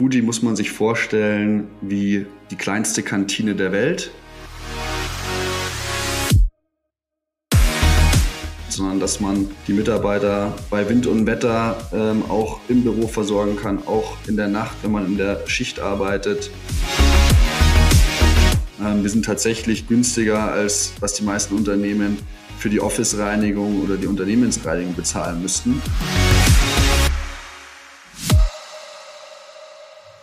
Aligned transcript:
Fuji 0.00 0.22
muss 0.22 0.40
man 0.40 0.56
sich 0.56 0.70
vorstellen 0.70 1.68
wie 1.82 2.24
die 2.50 2.56
kleinste 2.56 3.02
Kantine 3.02 3.54
der 3.54 3.70
Welt. 3.70 4.10
sondern 8.70 8.98
dass 8.98 9.20
man 9.20 9.50
die 9.68 9.74
Mitarbeiter 9.74 10.56
bei 10.70 10.88
Wind 10.88 11.06
und 11.06 11.26
Wetter 11.26 11.76
ähm, 11.92 12.22
auch 12.30 12.60
im 12.68 12.82
Büro 12.82 13.08
versorgen 13.08 13.56
kann, 13.56 13.86
auch 13.86 14.16
in 14.26 14.38
der 14.38 14.48
Nacht, 14.48 14.74
wenn 14.80 14.92
man 14.92 15.04
in 15.04 15.18
der 15.18 15.46
Schicht 15.46 15.80
arbeitet. 15.80 16.50
Ähm, 18.80 19.02
wir 19.02 19.10
sind 19.10 19.26
tatsächlich 19.26 19.86
günstiger, 19.86 20.50
als 20.50 20.94
was 21.00 21.12
die 21.12 21.24
meisten 21.24 21.54
Unternehmen 21.54 22.16
für 22.58 22.70
die 22.70 22.80
Office-Reinigung 22.80 23.82
oder 23.82 23.98
die 23.98 24.06
Unternehmensreinigung 24.06 24.94
bezahlen 24.94 25.42
müssten. 25.42 25.82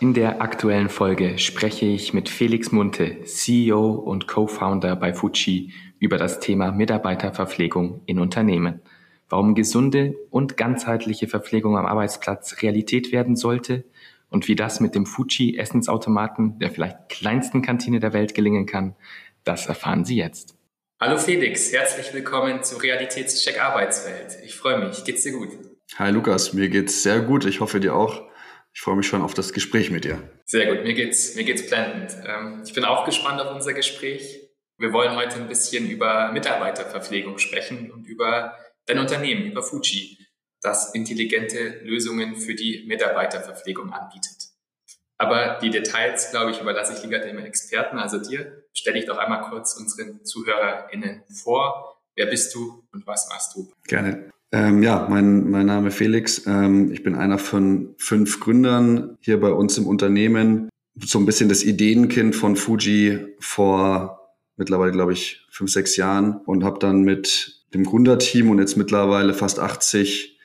In 0.00 0.14
der 0.14 0.40
aktuellen 0.40 0.88
Folge 0.88 1.38
spreche 1.38 1.84
ich 1.84 2.14
mit 2.14 2.28
Felix 2.28 2.70
Munte, 2.70 3.24
CEO 3.24 3.90
und 3.90 4.28
Co-Founder 4.28 4.94
bei 4.94 5.12
Fuji, 5.12 5.72
über 5.98 6.18
das 6.18 6.38
Thema 6.38 6.70
Mitarbeiterverpflegung 6.70 8.02
in 8.06 8.20
Unternehmen. 8.20 8.80
Warum 9.28 9.56
gesunde 9.56 10.14
und 10.30 10.56
ganzheitliche 10.56 11.26
Verpflegung 11.26 11.76
am 11.76 11.84
Arbeitsplatz 11.84 12.62
Realität 12.62 13.10
werden 13.10 13.34
sollte 13.34 13.82
und 14.30 14.46
wie 14.46 14.54
das 14.54 14.78
mit 14.78 14.94
dem 14.94 15.04
Fuji 15.04 15.58
Essensautomaten, 15.58 16.60
der 16.60 16.70
vielleicht 16.70 17.08
kleinsten 17.08 17.60
Kantine 17.62 17.98
der 17.98 18.12
Welt, 18.12 18.36
gelingen 18.36 18.66
kann, 18.66 18.94
das 19.42 19.66
erfahren 19.66 20.04
Sie 20.04 20.16
jetzt. 20.16 20.54
Hallo 21.00 21.18
Felix, 21.18 21.72
herzlich 21.72 22.14
willkommen 22.14 22.62
zu 22.62 22.76
Realitätscheck 22.76 23.60
Arbeitswelt. 23.60 24.38
Ich 24.44 24.54
freue 24.54 24.78
mich. 24.78 25.02
Geht's 25.02 25.24
dir 25.24 25.32
gut? 25.32 25.48
Hi 25.96 26.12
Lukas, 26.12 26.52
mir 26.52 26.68
geht's 26.68 27.02
sehr 27.02 27.18
gut. 27.20 27.44
Ich 27.46 27.58
hoffe 27.58 27.80
dir 27.80 27.96
auch. 27.96 28.28
Ich 28.72 28.80
freue 28.80 28.96
mich 28.96 29.06
schon 29.06 29.22
auf 29.22 29.34
das 29.34 29.52
Gespräch 29.52 29.90
mit 29.90 30.04
dir. 30.04 30.22
Sehr 30.44 30.66
gut, 30.66 30.84
mir 30.84 30.94
geht's, 30.94 31.34
mir 31.34 31.44
geht's 31.44 31.66
blendend. 31.66 32.16
Ähm, 32.26 32.62
ich 32.64 32.72
bin 32.74 32.84
auch 32.84 33.04
gespannt 33.04 33.40
auf 33.40 33.54
unser 33.54 33.72
Gespräch. 33.72 34.48
Wir 34.76 34.92
wollen 34.92 35.16
heute 35.16 35.36
ein 35.36 35.48
bisschen 35.48 35.90
über 35.90 36.30
Mitarbeiterverpflegung 36.32 37.38
sprechen 37.38 37.90
und 37.90 38.06
über 38.06 38.56
dein 38.86 38.98
Unternehmen, 38.98 39.50
über 39.50 39.62
Fuji, 39.62 40.18
das 40.60 40.94
intelligente 40.94 41.80
Lösungen 41.82 42.36
für 42.36 42.54
die 42.54 42.84
Mitarbeiterverpflegung 42.86 43.92
anbietet. 43.92 44.48
Aber 45.18 45.58
die 45.60 45.70
Details, 45.70 46.30
glaube 46.30 46.52
ich, 46.52 46.60
überlasse 46.60 46.94
ich 46.94 47.02
lieber 47.02 47.18
dem 47.18 47.38
Experten, 47.38 47.98
also 47.98 48.18
dir. 48.18 48.64
Stell 48.72 48.94
dich 48.94 49.06
doch 49.06 49.18
einmal 49.18 49.50
kurz 49.50 49.74
unseren 49.74 50.24
ZuhörerInnen 50.24 51.24
vor. 51.42 51.97
Wer 52.18 52.26
bist 52.26 52.52
du 52.52 52.82
und 52.92 53.06
was 53.06 53.28
machst 53.28 53.54
du? 53.54 53.70
Gerne. 53.86 54.32
Ähm, 54.50 54.82
ja, 54.82 55.06
mein, 55.08 55.48
mein 55.48 55.66
Name 55.66 55.92
Felix. 55.92 56.44
Ähm, 56.48 56.90
ich 56.90 57.04
bin 57.04 57.14
einer 57.14 57.38
von 57.38 57.94
fünf 57.96 58.40
Gründern 58.40 59.16
hier 59.20 59.38
bei 59.38 59.52
uns 59.52 59.78
im 59.78 59.86
Unternehmen. 59.86 60.68
So 61.00 61.20
ein 61.20 61.26
bisschen 61.26 61.48
das 61.48 61.62
Ideenkind 61.62 62.34
von 62.34 62.56
Fuji 62.56 63.36
vor 63.38 64.34
mittlerweile, 64.56 64.90
glaube 64.90 65.12
ich, 65.12 65.46
fünf, 65.52 65.70
sechs 65.70 65.96
Jahren 65.96 66.38
und 66.38 66.64
habe 66.64 66.80
dann 66.80 67.02
mit 67.02 67.62
dem 67.72 67.84
Gründerteam 67.84 68.50
und 68.50 68.58
jetzt 68.58 68.76
mittlerweile 68.76 69.32
fast 69.32 69.60
80 69.60 70.40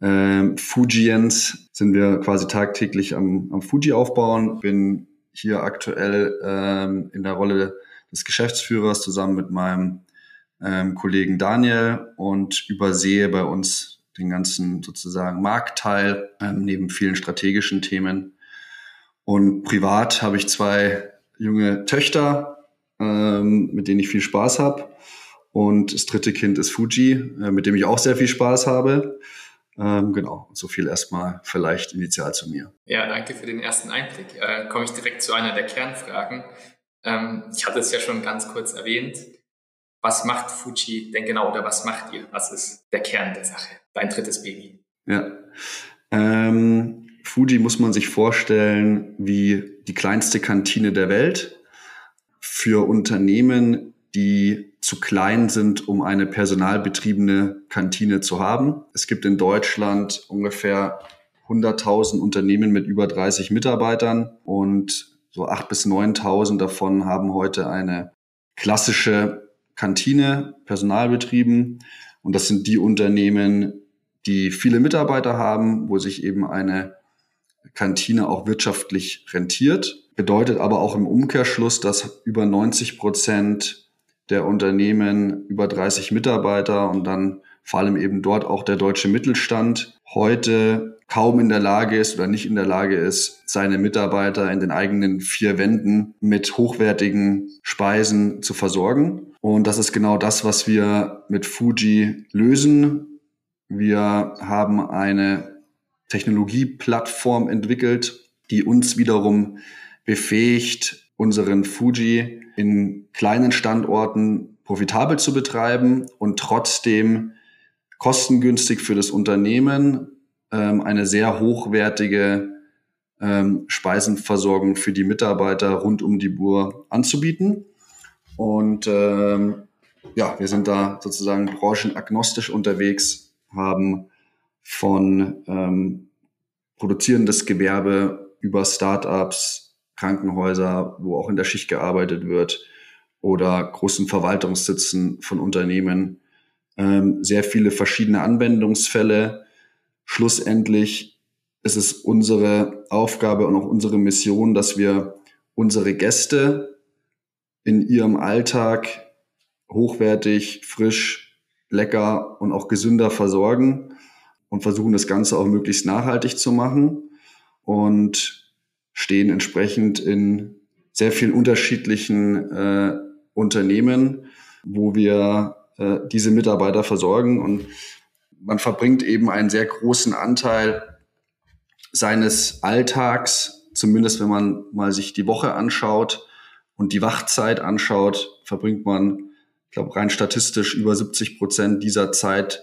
ähm, 0.00 0.56
Fujians 0.56 1.68
sind 1.72 1.92
wir 1.92 2.20
quasi 2.20 2.46
tagtäglich 2.46 3.14
am, 3.14 3.50
am 3.52 3.60
Fuji 3.60 3.92
aufbauen. 3.92 4.60
Bin 4.60 5.06
hier 5.34 5.64
aktuell 5.64 6.40
ähm, 6.42 7.10
in 7.12 7.24
der 7.24 7.34
Rolle 7.34 7.74
des 8.10 8.24
Geschäftsführers 8.24 9.02
zusammen 9.02 9.34
mit 9.34 9.50
meinem 9.50 10.00
ähm, 10.62 10.94
Kollegen 10.94 11.38
Daniel 11.38 12.12
und 12.16 12.68
übersehe 12.68 13.28
bei 13.28 13.42
uns 13.42 14.00
den 14.18 14.30
ganzen 14.30 14.82
sozusagen 14.82 15.40
Marktteil 15.40 16.30
ähm, 16.40 16.64
neben 16.64 16.90
vielen 16.90 17.16
strategischen 17.16 17.82
Themen. 17.82 18.36
Und 19.24 19.62
privat 19.62 20.22
habe 20.22 20.36
ich 20.36 20.48
zwei 20.48 21.10
junge 21.38 21.84
Töchter, 21.86 22.68
ähm, 22.98 23.70
mit 23.72 23.88
denen 23.88 24.00
ich 24.00 24.08
viel 24.08 24.20
Spaß 24.20 24.58
habe. 24.58 24.88
Und 25.52 25.94
das 25.94 26.06
dritte 26.06 26.32
Kind 26.32 26.58
ist 26.58 26.70
Fuji, 26.70 27.12
äh, 27.12 27.50
mit 27.50 27.66
dem 27.66 27.74
ich 27.74 27.84
auch 27.84 27.98
sehr 27.98 28.16
viel 28.16 28.28
Spaß 28.28 28.66
habe. 28.66 29.18
Ähm, 29.78 30.12
genau, 30.12 30.50
so 30.52 30.68
viel 30.68 30.86
erstmal 30.86 31.40
vielleicht 31.42 31.94
initial 31.94 32.34
zu 32.34 32.50
mir. 32.50 32.72
Ja, 32.84 33.06
danke 33.06 33.34
für 33.34 33.46
den 33.46 33.60
ersten 33.60 33.90
Einblick. 33.90 34.26
Äh, 34.38 34.68
komme 34.68 34.84
ich 34.84 34.90
direkt 34.90 35.22
zu 35.22 35.32
einer 35.32 35.54
der 35.54 35.64
Kernfragen. 35.64 36.44
Ähm, 37.02 37.44
ich 37.56 37.66
hatte 37.66 37.78
es 37.78 37.90
ja 37.90 37.98
schon 37.98 38.22
ganz 38.22 38.48
kurz 38.48 38.74
erwähnt 38.74 39.16
was 40.02 40.24
macht 40.24 40.50
Fuji 40.50 41.10
denn 41.10 41.26
genau 41.26 41.50
oder 41.50 41.64
was 41.64 41.84
macht 41.84 42.12
ihr? 42.12 42.26
Was 42.30 42.52
ist 42.52 42.86
der 42.92 43.00
Kern 43.00 43.34
der 43.34 43.44
Sache? 43.44 43.68
Dein 43.92 44.08
drittes 44.08 44.42
Baby. 44.42 44.80
Ja. 45.06 45.30
Ähm, 46.10 47.08
Fuji 47.24 47.58
muss 47.58 47.78
man 47.78 47.92
sich 47.92 48.08
vorstellen 48.08 49.14
wie 49.18 49.78
die 49.86 49.94
kleinste 49.94 50.40
Kantine 50.40 50.92
der 50.92 51.08
Welt 51.08 51.58
für 52.40 52.88
Unternehmen, 52.88 53.94
die 54.14 54.72
zu 54.80 54.98
klein 54.98 55.48
sind, 55.48 55.86
um 55.86 56.02
eine 56.02 56.26
personalbetriebene 56.26 57.62
Kantine 57.68 58.20
zu 58.20 58.40
haben. 58.40 58.84
Es 58.94 59.06
gibt 59.06 59.24
in 59.24 59.36
Deutschland 59.36 60.24
ungefähr 60.28 61.00
100.000 61.48 62.18
Unternehmen 62.18 62.70
mit 62.70 62.86
über 62.86 63.06
30 63.06 63.50
Mitarbeitern 63.50 64.38
und 64.44 65.18
so 65.30 65.48
8.000 65.48 65.68
bis 65.68 65.86
9.000 65.86 66.58
davon 66.58 67.04
haben 67.04 67.34
heute 67.34 67.68
eine 67.68 68.12
klassische 68.56 69.49
Kantine, 69.80 70.56
Personalbetrieben. 70.66 71.78
Und 72.20 72.34
das 72.34 72.48
sind 72.48 72.66
die 72.66 72.76
Unternehmen, 72.76 73.80
die 74.26 74.50
viele 74.50 74.78
Mitarbeiter 74.78 75.38
haben, 75.38 75.88
wo 75.88 75.98
sich 75.98 76.22
eben 76.22 76.46
eine 76.46 76.96
Kantine 77.72 78.28
auch 78.28 78.46
wirtschaftlich 78.46 79.24
rentiert. 79.32 80.10
Bedeutet 80.16 80.58
aber 80.58 80.80
auch 80.80 80.94
im 80.94 81.06
Umkehrschluss, 81.06 81.80
dass 81.80 82.20
über 82.26 82.44
90 82.44 82.98
Prozent 82.98 83.90
der 84.28 84.44
Unternehmen 84.44 85.46
über 85.46 85.66
30 85.66 86.12
Mitarbeiter 86.12 86.90
und 86.90 87.04
dann 87.04 87.40
vor 87.62 87.80
allem 87.80 87.96
eben 87.96 88.20
dort 88.20 88.44
auch 88.44 88.64
der 88.64 88.76
deutsche 88.76 89.08
Mittelstand 89.08 89.98
heute 90.12 90.98
kaum 91.10 91.40
in 91.40 91.48
der 91.48 91.58
Lage 91.58 91.98
ist 91.98 92.14
oder 92.14 92.28
nicht 92.28 92.46
in 92.46 92.54
der 92.54 92.66
Lage 92.66 92.94
ist, 92.94 93.42
seine 93.44 93.78
Mitarbeiter 93.78 94.50
in 94.50 94.60
den 94.60 94.70
eigenen 94.70 95.20
vier 95.20 95.58
Wänden 95.58 96.14
mit 96.20 96.56
hochwertigen 96.56 97.50
Speisen 97.62 98.42
zu 98.42 98.54
versorgen. 98.54 99.34
Und 99.40 99.66
das 99.66 99.76
ist 99.76 99.92
genau 99.92 100.18
das, 100.18 100.44
was 100.44 100.68
wir 100.68 101.24
mit 101.28 101.46
Fuji 101.46 102.26
lösen. 102.30 103.20
Wir 103.68 104.34
haben 104.40 104.88
eine 104.88 105.62
Technologieplattform 106.08 107.48
entwickelt, 107.48 108.30
die 108.50 108.62
uns 108.62 108.96
wiederum 108.96 109.58
befähigt, 110.04 111.10
unseren 111.16 111.64
Fuji 111.64 112.40
in 112.56 113.08
kleinen 113.12 113.50
Standorten 113.50 114.58
profitabel 114.62 115.18
zu 115.18 115.34
betreiben 115.34 116.06
und 116.18 116.38
trotzdem 116.38 117.32
kostengünstig 117.98 118.80
für 118.80 118.94
das 118.94 119.10
Unternehmen 119.10 120.19
ähm, 120.52 120.80
eine 120.80 121.06
sehr 121.06 121.40
hochwertige 121.40 122.48
ähm, 123.20 123.64
Speisenversorgung 123.68 124.76
für 124.76 124.92
die 124.92 125.04
Mitarbeiter 125.04 125.70
rund 125.74 126.02
um 126.02 126.18
die 126.18 126.36
Uhr 126.36 126.86
anzubieten. 126.88 127.66
Und 128.36 128.86
ähm, 128.86 129.64
ja, 130.14 130.38
wir 130.38 130.48
sind 130.48 130.66
da 130.66 130.98
sozusagen 131.02 131.46
branchenagnostisch 131.46 132.50
unterwegs, 132.50 133.34
haben 133.54 134.06
von 134.62 135.42
ähm, 135.46 136.08
produzierendes 136.76 137.44
Gewerbe 137.46 138.34
über 138.40 138.64
Startups, 138.64 139.76
Krankenhäuser, 139.96 140.96
wo 140.98 141.18
auch 141.18 141.28
in 141.28 141.36
der 141.36 141.44
Schicht 141.44 141.68
gearbeitet 141.68 142.26
wird, 142.26 142.64
oder 143.20 143.62
großen 143.64 144.08
Verwaltungssitzen 144.08 145.20
von 145.20 145.40
Unternehmen, 145.40 146.20
ähm, 146.78 147.22
sehr 147.22 147.44
viele 147.44 147.70
verschiedene 147.70 148.22
Anwendungsfälle. 148.22 149.44
Schlussendlich 150.12 151.20
ist 151.62 151.76
es 151.76 151.92
unsere 151.92 152.84
Aufgabe 152.90 153.46
und 153.46 153.54
auch 153.54 153.64
unsere 153.64 153.96
Mission, 153.96 154.54
dass 154.54 154.76
wir 154.76 155.14
unsere 155.54 155.94
Gäste 155.94 156.80
in 157.62 157.86
ihrem 157.86 158.16
Alltag 158.16 159.06
hochwertig, 159.70 160.66
frisch, 160.66 161.40
lecker 161.68 162.40
und 162.40 162.50
auch 162.50 162.66
gesünder 162.66 163.08
versorgen 163.08 163.94
und 164.48 164.64
versuchen 164.64 164.92
das 164.92 165.06
Ganze 165.06 165.38
auch 165.38 165.46
möglichst 165.46 165.86
nachhaltig 165.86 166.36
zu 166.38 166.50
machen 166.50 167.12
und 167.62 168.52
stehen 168.92 169.30
entsprechend 169.30 170.00
in 170.00 170.56
sehr 170.90 171.12
vielen 171.12 171.32
unterschiedlichen 171.32 172.50
äh, 172.50 172.98
Unternehmen, 173.32 174.26
wo 174.64 174.96
wir 174.96 175.54
äh, 175.78 176.00
diese 176.10 176.32
Mitarbeiter 176.32 176.82
versorgen. 176.82 177.40
Und 177.40 177.66
man 178.40 178.58
verbringt 178.58 179.02
eben 179.02 179.30
einen 179.30 179.50
sehr 179.50 179.66
großen 179.66 180.14
Anteil 180.14 180.98
seines 181.92 182.62
Alltags, 182.62 183.68
zumindest 183.74 184.20
wenn 184.20 184.28
man 184.28 184.64
mal 184.72 184.92
sich 184.92 185.12
die 185.12 185.26
Woche 185.26 185.54
anschaut, 185.54 186.26
und 186.80 186.94
die 186.94 187.02
Wachzeit 187.02 187.60
anschaut, 187.60 188.40
verbringt 188.44 188.86
man, 188.86 189.32
ich 189.66 189.72
glaube, 189.72 189.94
rein 189.94 190.08
statistisch 190.08 190.74
über 190.74 190.96
70 190.96 191.38
Prozent 191.38 191.82
dieser 191.82 192.10
Zeit 192.10 192.62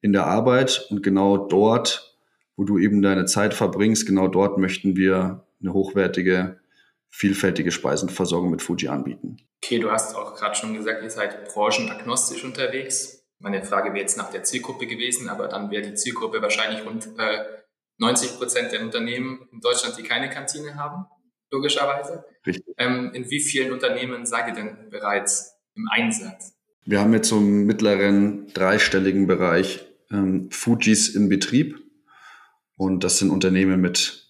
in 0.00 0.12
der 0.12 0.28
Arbeit. 0.28 0.86
Und 0.90 1.02
genau 1.02 1.36
dort, 1.36 2.16
wo 2.56 2.62
du 2.62 2.78
eben 2.78 3.02
deine 3.02 3.24
Zeit 3.24 3.54
verbringst, 3.54 4.06
genau 4.06 4.28
dort 4.28 4.58
möchten 4.58 4.94
wir 4.94 5.44
eine 5.60 5.72
hochwertige, 5.72 6.60
vielfältige 7.08 7.72
Speisenversorgung 7.72 8.48
mit 8.48 8.62
Fuji 8.62 8.86
anbieten. 8.86 9.38
Okay, 9.60 9.80
du 9.80 9.90
hast 9.90 10.14
auch 10.14 10.36
gerade 10.36 10.54
schon 10.54 10.74
gesagt, 10.74 11.02
ihr 11.02 11.10
seid 11.10 11.52
branchenagnostisch 11.52 12.44
unterwegs. 12.44 13.17
Meine 13.40 13.64
Frage 13.64 13.90
wäre 13.90 14.00
jetzt 14.00 14.16
nach 14.16 14.30
der 14.30 14.42
Zielgruppe 14.42 14.86
gewesen, 14.86 15.28
aber 15.28 15.48
dann 15.48 15.70
wäre 15.70 15.82
die 15.82 15.94
Zielgruppe 15.94 16.42
wahrscheinlich 16.42 16.84
rund 16.84 17.08
äh, 17.18 17.44
90 17.98 18.36
Prozent 18.36 18.72
der 18.72 18.82
Unternehmen 18.82 19.48
in 19.52 19.60
Deutschland, 19.60 19.96
die 19.98 20.02
keine 20.02 20.30
Kantine 20.30 20.76
haben, 20.76 21.06
logischerweise. 21.50 22.24
Richtig. 22.46 22.74
Ähm, 22.78 23.12
in 23.14 23.30
wie 23.30 23.40
vielen 23.40 23.72
Unternehmen 23.72 24.26
seid 24.26 24.48
ihr 24.48 24.54
denn 24.54 24.90
bereits 24.90 25.54
im 25.74 25.88
Einsatz? 25.90 26.54
Wir 26.84 27.00
haben 27.00 27.12
jetzt 27.12 27.28
so 27.28 27.36
einen 27.36 27.64
mittleren 27.66 28.46
dreistelligen 28.54 29.26
Bereich 29.26 29.86
ähm, 30.10 30.50
Fujis 30.50 31.08
in 31.08 31.28
Betrieb. 31.28 31.78
Und 32.76 33.02
das 33.04 33.18
sind 33.18 33.30
Unternehmen 33.30 33.80
mit 33.80 34.27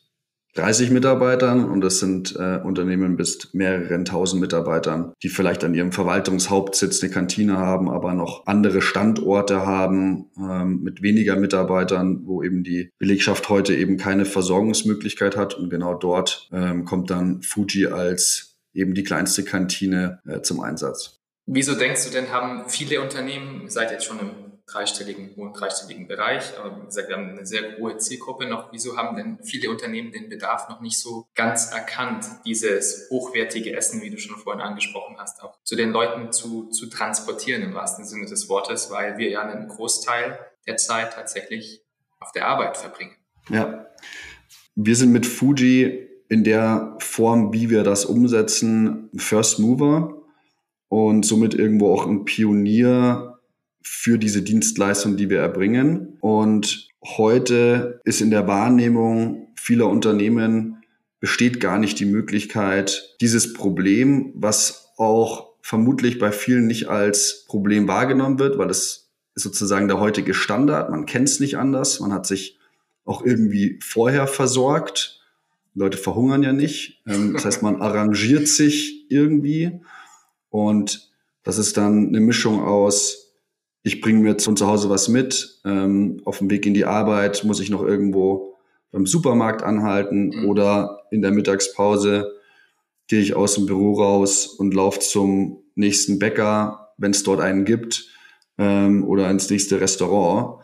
30 0.54 0.90
Mitarbeitern 0.90 1.64
und 1.64 1.80
das 1.82 2.00
sind 2.00 2.34
äh, 2.36 2.60
Unternehmen 2.64 3.16
bis 3.16 3.52
mehreren 3.52 4.04
tausend 4.04 4.40
Mitarbeitern, 4.40 5.12
die 5.22 5.28
vielleicht 5.28 5.62
an 5.62 5.74
ihrem 5.74 5.92
Verwaltungshauptsitz 5.92 7.02
eine 7.02 7.12
Kantine 7.12 7.58
haben, 7.58 7.90
aber 7.90 8.14
noch 8.14 8.46
andere 8.46 8.82
Standorte 8.82 9.64
haben 9.64 10.30
ähm, 10.36 10.82
mit 10.82 11.02
weniger 11.02 11.36
Mitarbeitern, 11.36 12.22
wo 12.24 12.42
eben 12.42 12.64
die 12.64 12.90
Belegschaft 12.98 13.48
heute 13.48 13.74
eben 13.74 13.98
keine 13.98 14.24
Versorgungsmöglichkeit 14.24 15.36
hat. 15.36 15.54
Und 15.54 15.70
genau 15.70 15.94
dort 15.94 16.48
ähm, 16.52 16.84
kommt 16.84 17.10
dann 17.10 17.42
Fuji 17.42 17.86
als 17.86 18.56
eben 18.74 18.94
die 18.94 19.04
kleinste 19.04 19.44
Kantine 19.44 20.20
äh, 20.26 20.40
zum 20.40 20.60
Einsatz. 20.60 21.20
Wieso 21.46 21.74
denkst 21.74 22.06
du 22.06 22.10
denn, 22.10 22.30
haben 22.30 22.68
viele 22.68 23.00
Unternehmen, 23.00 23.62
ihr 23.62 23.70
seid 23.70 23.90
jetzt 23.90 24.04
schon 24.04 24.18
im 24.20 24.47
dreistelligen, 24.69 25.35
hohen 25.37 25.53
dreistelligen 25.53 26.06
Bereich. 26.06 26.59
Aber 26.59 26.81
wie 26.81 26.87
gesagt, 26.87 27.09
wir 27.09 27.17
haben 27.17 27.31
eine 27.31 27.47
sehr 27.47 27.79
hohe 27.79 27.97
Zielgruppe 27.99 28.47
noch. 28.47 28.73
Wieso 28.73 28.97
haben 28.97 29.17
denn 29.17 29.38
viele 29.43 29.70
Unternehmen 29.70 30.12
den 30.12 30.29
Bedarf 30.29 30.69
noch 30.69 30.81
nicht 30.81 30.99
so 30.99 31.26
ganz 31.35 31.73
erkannt, 31.73 32.26
dieses 32.44 33.09
hochwertige 33.11 33.75
Essen, 33.76 34.03
wie 34.03 34.11
du 34.11 34.19
schon 34.19 34.37
vorhin 34.37 34.62
angesprochen 34.62 35.17
hast, 35.19 35.43
auch 35.43 35.59
zu 35.65 35.75
den 35.75 35.91
Leuten 35.91 36.32
zu, 36.32 36.69
zu 36.69 36.88
transportieren 36.88 37.62
im 37.62 37.75
wahrsten 37.75 38.05
Sinne 38.05 38.26
des 38.26 38.49
Wortes, 38.49 38.91
weil 38.91 39.19
wir 39.19 39.31
ja 39.31 39.43
einen 39.43 39.69
Großteil 39.69 40.38
der 40.67 40.76
Zeit 40.76 41.15
tatsächlich 41.15 41.82
auf 42.20 42.32
der 42.32 42.47
Arbeit 42.47 42.76
verbringen. 42.76 43.17
Ja. 43.49 43.87
Wir 44.75 44.94
sind 44.94 45.11
mit 45.11 45.26
Fuji 45.26 46.09
in 46.29 46.44
der 46.44 46.97
Form, 47.00 47.53
wie 47.53 47.70
wir 47.70 47.82
das 47.82 48.05
umsetzen, 48.05 49.11
First 49.17 49.59
Mover 49.59 50.23
und 50.88 51.25
somit 51.25 51.55
irgendwo 51.55 51.93
auch 51.93 52.06
ein 52.06 52.25
Pionier 52.25 53.38
für 53.90 54.19
diese 54.19 54.43
Dienstleistung, 54.43 55.17
die 55.17 55.31
wir 55.31 55.40
erbringen. 55.40 56.19
Und 56.20 56.88
heute 57.05 58.00
ist 58.05 58.20
in 58.20 58.31
der 58.31 58.46
Wahrnehmung 58.46 59.49
vieler 59.56 59.88
Unternehmen 59.88 60.82
besteht 61.20 61.58
gar 61.58 61.79
nicht 61.79 61.99
die 61.99 62.05
Möglichkeit, 62.05 63.17
dieses 63.20 63.55
Problem, 63.55 64.32
was 64.35 64.93
auch 64.99 65.55
vermutlich 65.62 66.19
bei 66.19 66.31
vielen 66.32 66.67
nicht 66.67 66.88
als 66.88 67.44
Problem 67.49 67.88
wahrgenommen 67.88 68.38
wird, 68.38 68.58
weil 68.58 68.69
das 68.69 69.11
ist 69.35 69.43
sozusagen 69.43 69.88
der 69.88 69.99
heutige 69.99 70.34
Standard. 70.34 70.91
Man 70.91 71.06
kennt 71.06 71.29
es 71.29 71.41
nicht 71.41 71.56
anders. 71.56 71.99
Man 71.99 72.12
hat 72.12 72.26
sich 72.26 72.58
auch 73.05 73.25
irgendwie 73.25 73.81
vorher 73.82 74.26
versorgt. 74.26 75.20
Leute 75.75 75.99
verhungern 75.99 76.43
ja 76.43 76.52
nicht. 76.52 77.02
Ähm, 77.06 77.32
das 77.32 77.46
heißt, 77.46 77.62
man 77.62 77.81
arrangiert 77.81 78.49
sich 78.49 79.06
irgendwie. 79.11 79.81
Und 80.50 81.11
das 81.43 81.58
ist 81.58 81.76
dann 81.76 82.08
eine 82.08 82.20
Mischung 82.20 82.62
aus 82.62 83.27
ich 83.82 84.00
bringe 84.00 84.20
mir 84.20 84.38
von 84.38 84.56
zu 84.56 84.66
Hause 84.66 84.90
was 84.90 85.08
mit. 85.08 85.60
Ähm, 85.64 86.20
auf 86.25 86.38
dem 86.38 86.50
Weg 86.50 86.66
in 86.66 86.75
die 86.75 86.84
Arbeit 86.84 87.44
muss 87.44 87.60
ich 87.60 87.70
noch 87.70 87.82
irgendwo 87.82 88.56
beim 88.90 89.06
Supermarkt 89.06 89.62
anhalten 89.62 90.28
mhm. 90.28 90.48
oder 90.48 91.02
in 91.10 91.22
der 91.22 91.30
Mittagspause 91.30 92.32
gehe 93.06 93.20
ich 93.20 93.34
aus 93.34 93.54
dem 93.54 93.66
Büro 93.66 93.94
raus 93.94 94.46
und 94.46 94.75
laufe 94.75 95.00
zum 95.00 95.62
nächsten 95.75 96.19
Bäcker, 96.19 96.92
wenn 96.98 97.12
es 97.12 97.22
dort 97.22 97.40
einen 97.40 97.64
gibt, 97.64 98.06
ähm, 98.58 99.04
oder 99.04 99.30
ins 99.30 99.48
nächste 99.48 99.81
Restaurant. 99.81 100.62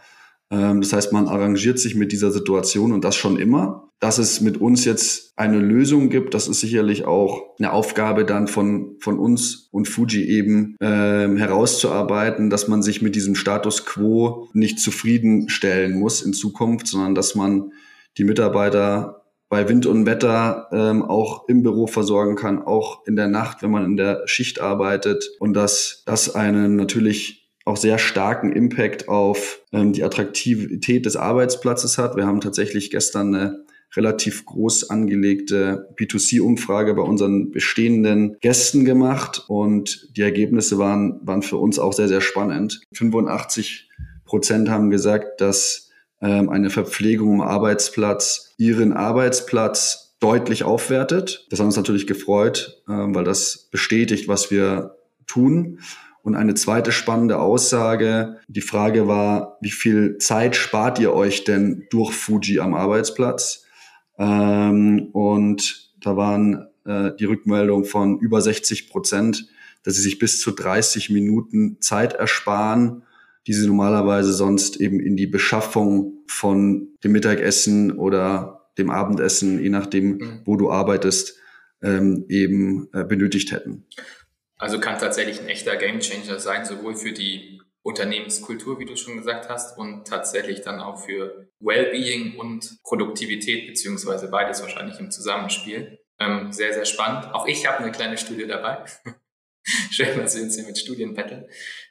Ähm, 0.55 0.81
das 0.81 0.93
heißt, 0.93 1.12
man 1.12 1.27
arrangiert 1.27 1.79
sich 1.79 1.95
mit 1.95 2.12
dieser 2.12 2.31
Situation 2.31 2.93
und 2.93 3.05
das 3.05 3.17
schon 3.17 3.39
immer. 3.39 3.89
Dass 4.01 4.19
es 4.19 4.41
mit 4.41 4.61
uns 4.61 4.85
jetzt 4.85 5.33
eine 5.37 5.59
Lösung 5.59 6.11
gibt, 6.11 6.35
das 6.35 6.47
ist 6.47 6.61
sicherlich 6.61 7.06
auch 7.06 7.43
eine 7.59 7.73
Aufgabe 7.73 8.25
dann 8.25 8.47
von, 8.47 8.97
von 9.01 9.19
uns 9.19 9.69
und 9.71 9.89
Fuji 9.89 10.25
eben 10.25 10.77
ähm, 10.81 11.37
herauszuarbeiten, 11.37 12.51
dass 12.51 12.69
man 12.69 12.83
sich 12.83 13.03
mit 13.03 13.15
diesem 13.15 13.35
Status 13.35 13.87
quo 13.87 14.49
nicht 14.53 14.79
zufriedenstellen 14.79 15.99
muss 15.99 16.23
in 16.23 16.35
Zukunft, 16.35 16.87
sondern 16.87 17.15
dass 17.15 17.35
man 17.35 17.73
die 18.19 18.25
Mitarbeiter 18.25 19.23
bei 19.49 19.69
Wind 19.69 19.87
und 19.87 20.06
Wetter 20.06 20.69
ähm, 20.73 21.03
auch 21.03 21.49
im 21.49 21.62
Büro 21.62 21.87
versorgen 21.87 22.35
kann, 22.37 22.62
auch 22.62 23.06
in 23.06 23.17
der 23.17 23.29
Nacht, 23.29 23.62
wenn 23.62 23.71
man 23.71 23.85
in 23.85 23.97
der 23.97 24.23
Schicht 24.27 24.61
arbeitet 24.61 25.31
und 25.39 25.55
dass 25.55 26.03
das 26.06 26.35
einen 26.35 26.77
natürlich 26.77 27.44
auch 27.64 27.76
sehr 27.76 27.99
starken 27.99 28.52
Impact 28.52 29.08
auf 29.08 29.61
ähm, 29.72 29.93
die 29.93 30.05
Attraktivität 30.05 31.06
des 31.06 31.16
Arbeitsplatzes 31.16 31.99
hat. 31.99 32.16
Wir 32.16 32.26
haben 32.26 32.40
tatsächlich 32.40 32.90
gestern 32.90 33.34
eine 33.34 33.64
relativ 33.96 34.44
groß 34.44 34.90
angelegte 34.90 35.88
B2C-Umfrage 35.99 36.94
bei 36.94 37.02
unseren 37.02 37.52
bestehenden 37.52 38.37
Gästen 38.40 38.84
gemacht 38.84 39.44
und 39.49 40.08
die 40.16 40.22
Ergebnisse 40.22 40.78
waren, 40.78 41.20
waren 41.22 41.43
für 41.43 41.56
uns 41.56 41.78
auch 41.78 41.93
sehr, 41.93 42.08
sehr 42.08 42.20
spannend. 42.20 42.81
85 42.93 43.88
Prozent 44.25 44.69
haben 44.69 44.90
gesagt, 44.90 45.40
dass 45.40 45.90
ähm, 46.20 46.49
eine 46.49 46.70
Verpflegung 46.70 47.34
im 47.34 47.40
Arbeitsplatz 47.40 48.55
ihren 48.56 48.93
Arbeitsplatz 48.93 50.17
deutlich 50.20 50.64
aufwertet. 50.64 51.46
Das 51.50 51.60
hat 51.60 51.67
uns 51.67 51.76
natürlich 51.76 52.06
gefreut, 52.06 52.82
ähm, 52.88 53.14
weil 53.14 53.25
das 53.25 53.69
bestätigt, 53.70 54.26
was 54.28 54.50
wir 54.50 54.96
tun. 55.26 55.78
Und 56.25 56.37
eine 56.37 56.55
zweite 56.55 56.91
spannende 56.91 57.38
Aussage, 57.38 58.38
die 58.49 58.62
Frage 58.62 59.06
war, 59.06 59.59
wie 59.61 59.71
viel 59.71 60.17
Zeit 60.17 60.56
spart 60.56 60.99
ihr 60.99 61.12
euch 61.12 61.44
denn 61.44 61.85
durch 61.91 62.15
Fuji 62.15 62.61
am 62.61 62.73
Arbeitsplatz? 62.73 63.67
Ähm, 64.19 65.11
und 65.12 65.93
da 66.00 66.17
waren 66.17 66.67
äh, 66.87 67.11
die 67.21 67.26
Rückmeldung 67.26 67.85
von 67.85 68.19
über 68.21 68.41
60 68.41 68.88
Prozent, 68.88 69.49
dass 69.82 69.97
sie 69.97 70.00
sich 70.00 70.19
bis 70.19 70.41
zu 70.41 70.53
30 70.53 71.11
Minuten 71.11 71.76
Zeit 71.82 72.15
ersparen, 72.15 73.03
die 73.47 73.53
sie 73.53 73.67
normalerweise 73.67 74.32
sonst 74.32 74.81
eben 74.81 75.00
in 75.00 75.19
die 75.19 75.27
Beschaffung 75.27 76.23
von 76.27 76.88
dem 77.05 77.12
Mittagessen 77.12 77.93
oder 77.93 78.70
dem 78.79 78.88
Abendessen, 78.88 79.63
je 79.63 79.69
nachdem, 79.69 80.17
mhm. 80.17 80.41
wo 80.46 80.56
du 80.56 80.70
arbeitest, 80.70 81.37
ähm, 81.82 82.25
eben 82.31 82.89
äh, 82.94 83.05
benötigt 83.05 83.53
hätten. 83.53 83.84
Also 84.65 84.81
kann 84.81 84.99
tatsächlich 84.99 85.39
ein 85.41 85.49
echter 85.49 85.77
Gamechanger 85.77 86.39
sein, 86.39 86.65
sowohl 86.65 86.97
für 86.97 87.13
die 87.13 87.61
Unternehmenskultur, 87.83 88.79
wie 88.79 88.87
du 88.87 88.97
schon 88.97 89.19
gesagt 89.19 89.51
hast, 89.51 89.77
und 89.77 90.09
tatsächlich 90.09 90.63
dann 90.63 90.81
auch 90.81 91.05
für 91.05 91.51
Wellbeing 91.61 92.39
und 92.39 92.79
Produktivität, 92.83 93.67
beziehungsweise 93.67 94.31
beides 94.31 94.63
wahrscheinlich 94.63 94.99
im 94.99 95.11
Zusammenspiel. 95.11 95.99
Ähm, 96.19 96.51
sehr, 96.51 96.73
sehr 96.73 96.87
spannend. 96.87 97.35
Auch 97.35 97.47
ich 97.47 97.67
habe 97.67 97.81
eine 97.81 97.93
kleine 97.93 98.17
Studie 98.17 98.47
dabei. 98.47 98.83
Schön, 99.91 100.17
dass 100.17 100.35
wir 100.35 100.43
uns 100.43 100.55
hier 100.55 100.65
mit 100.65 100.79
Studien 100.79 101.13
betteln. 101.13 101.47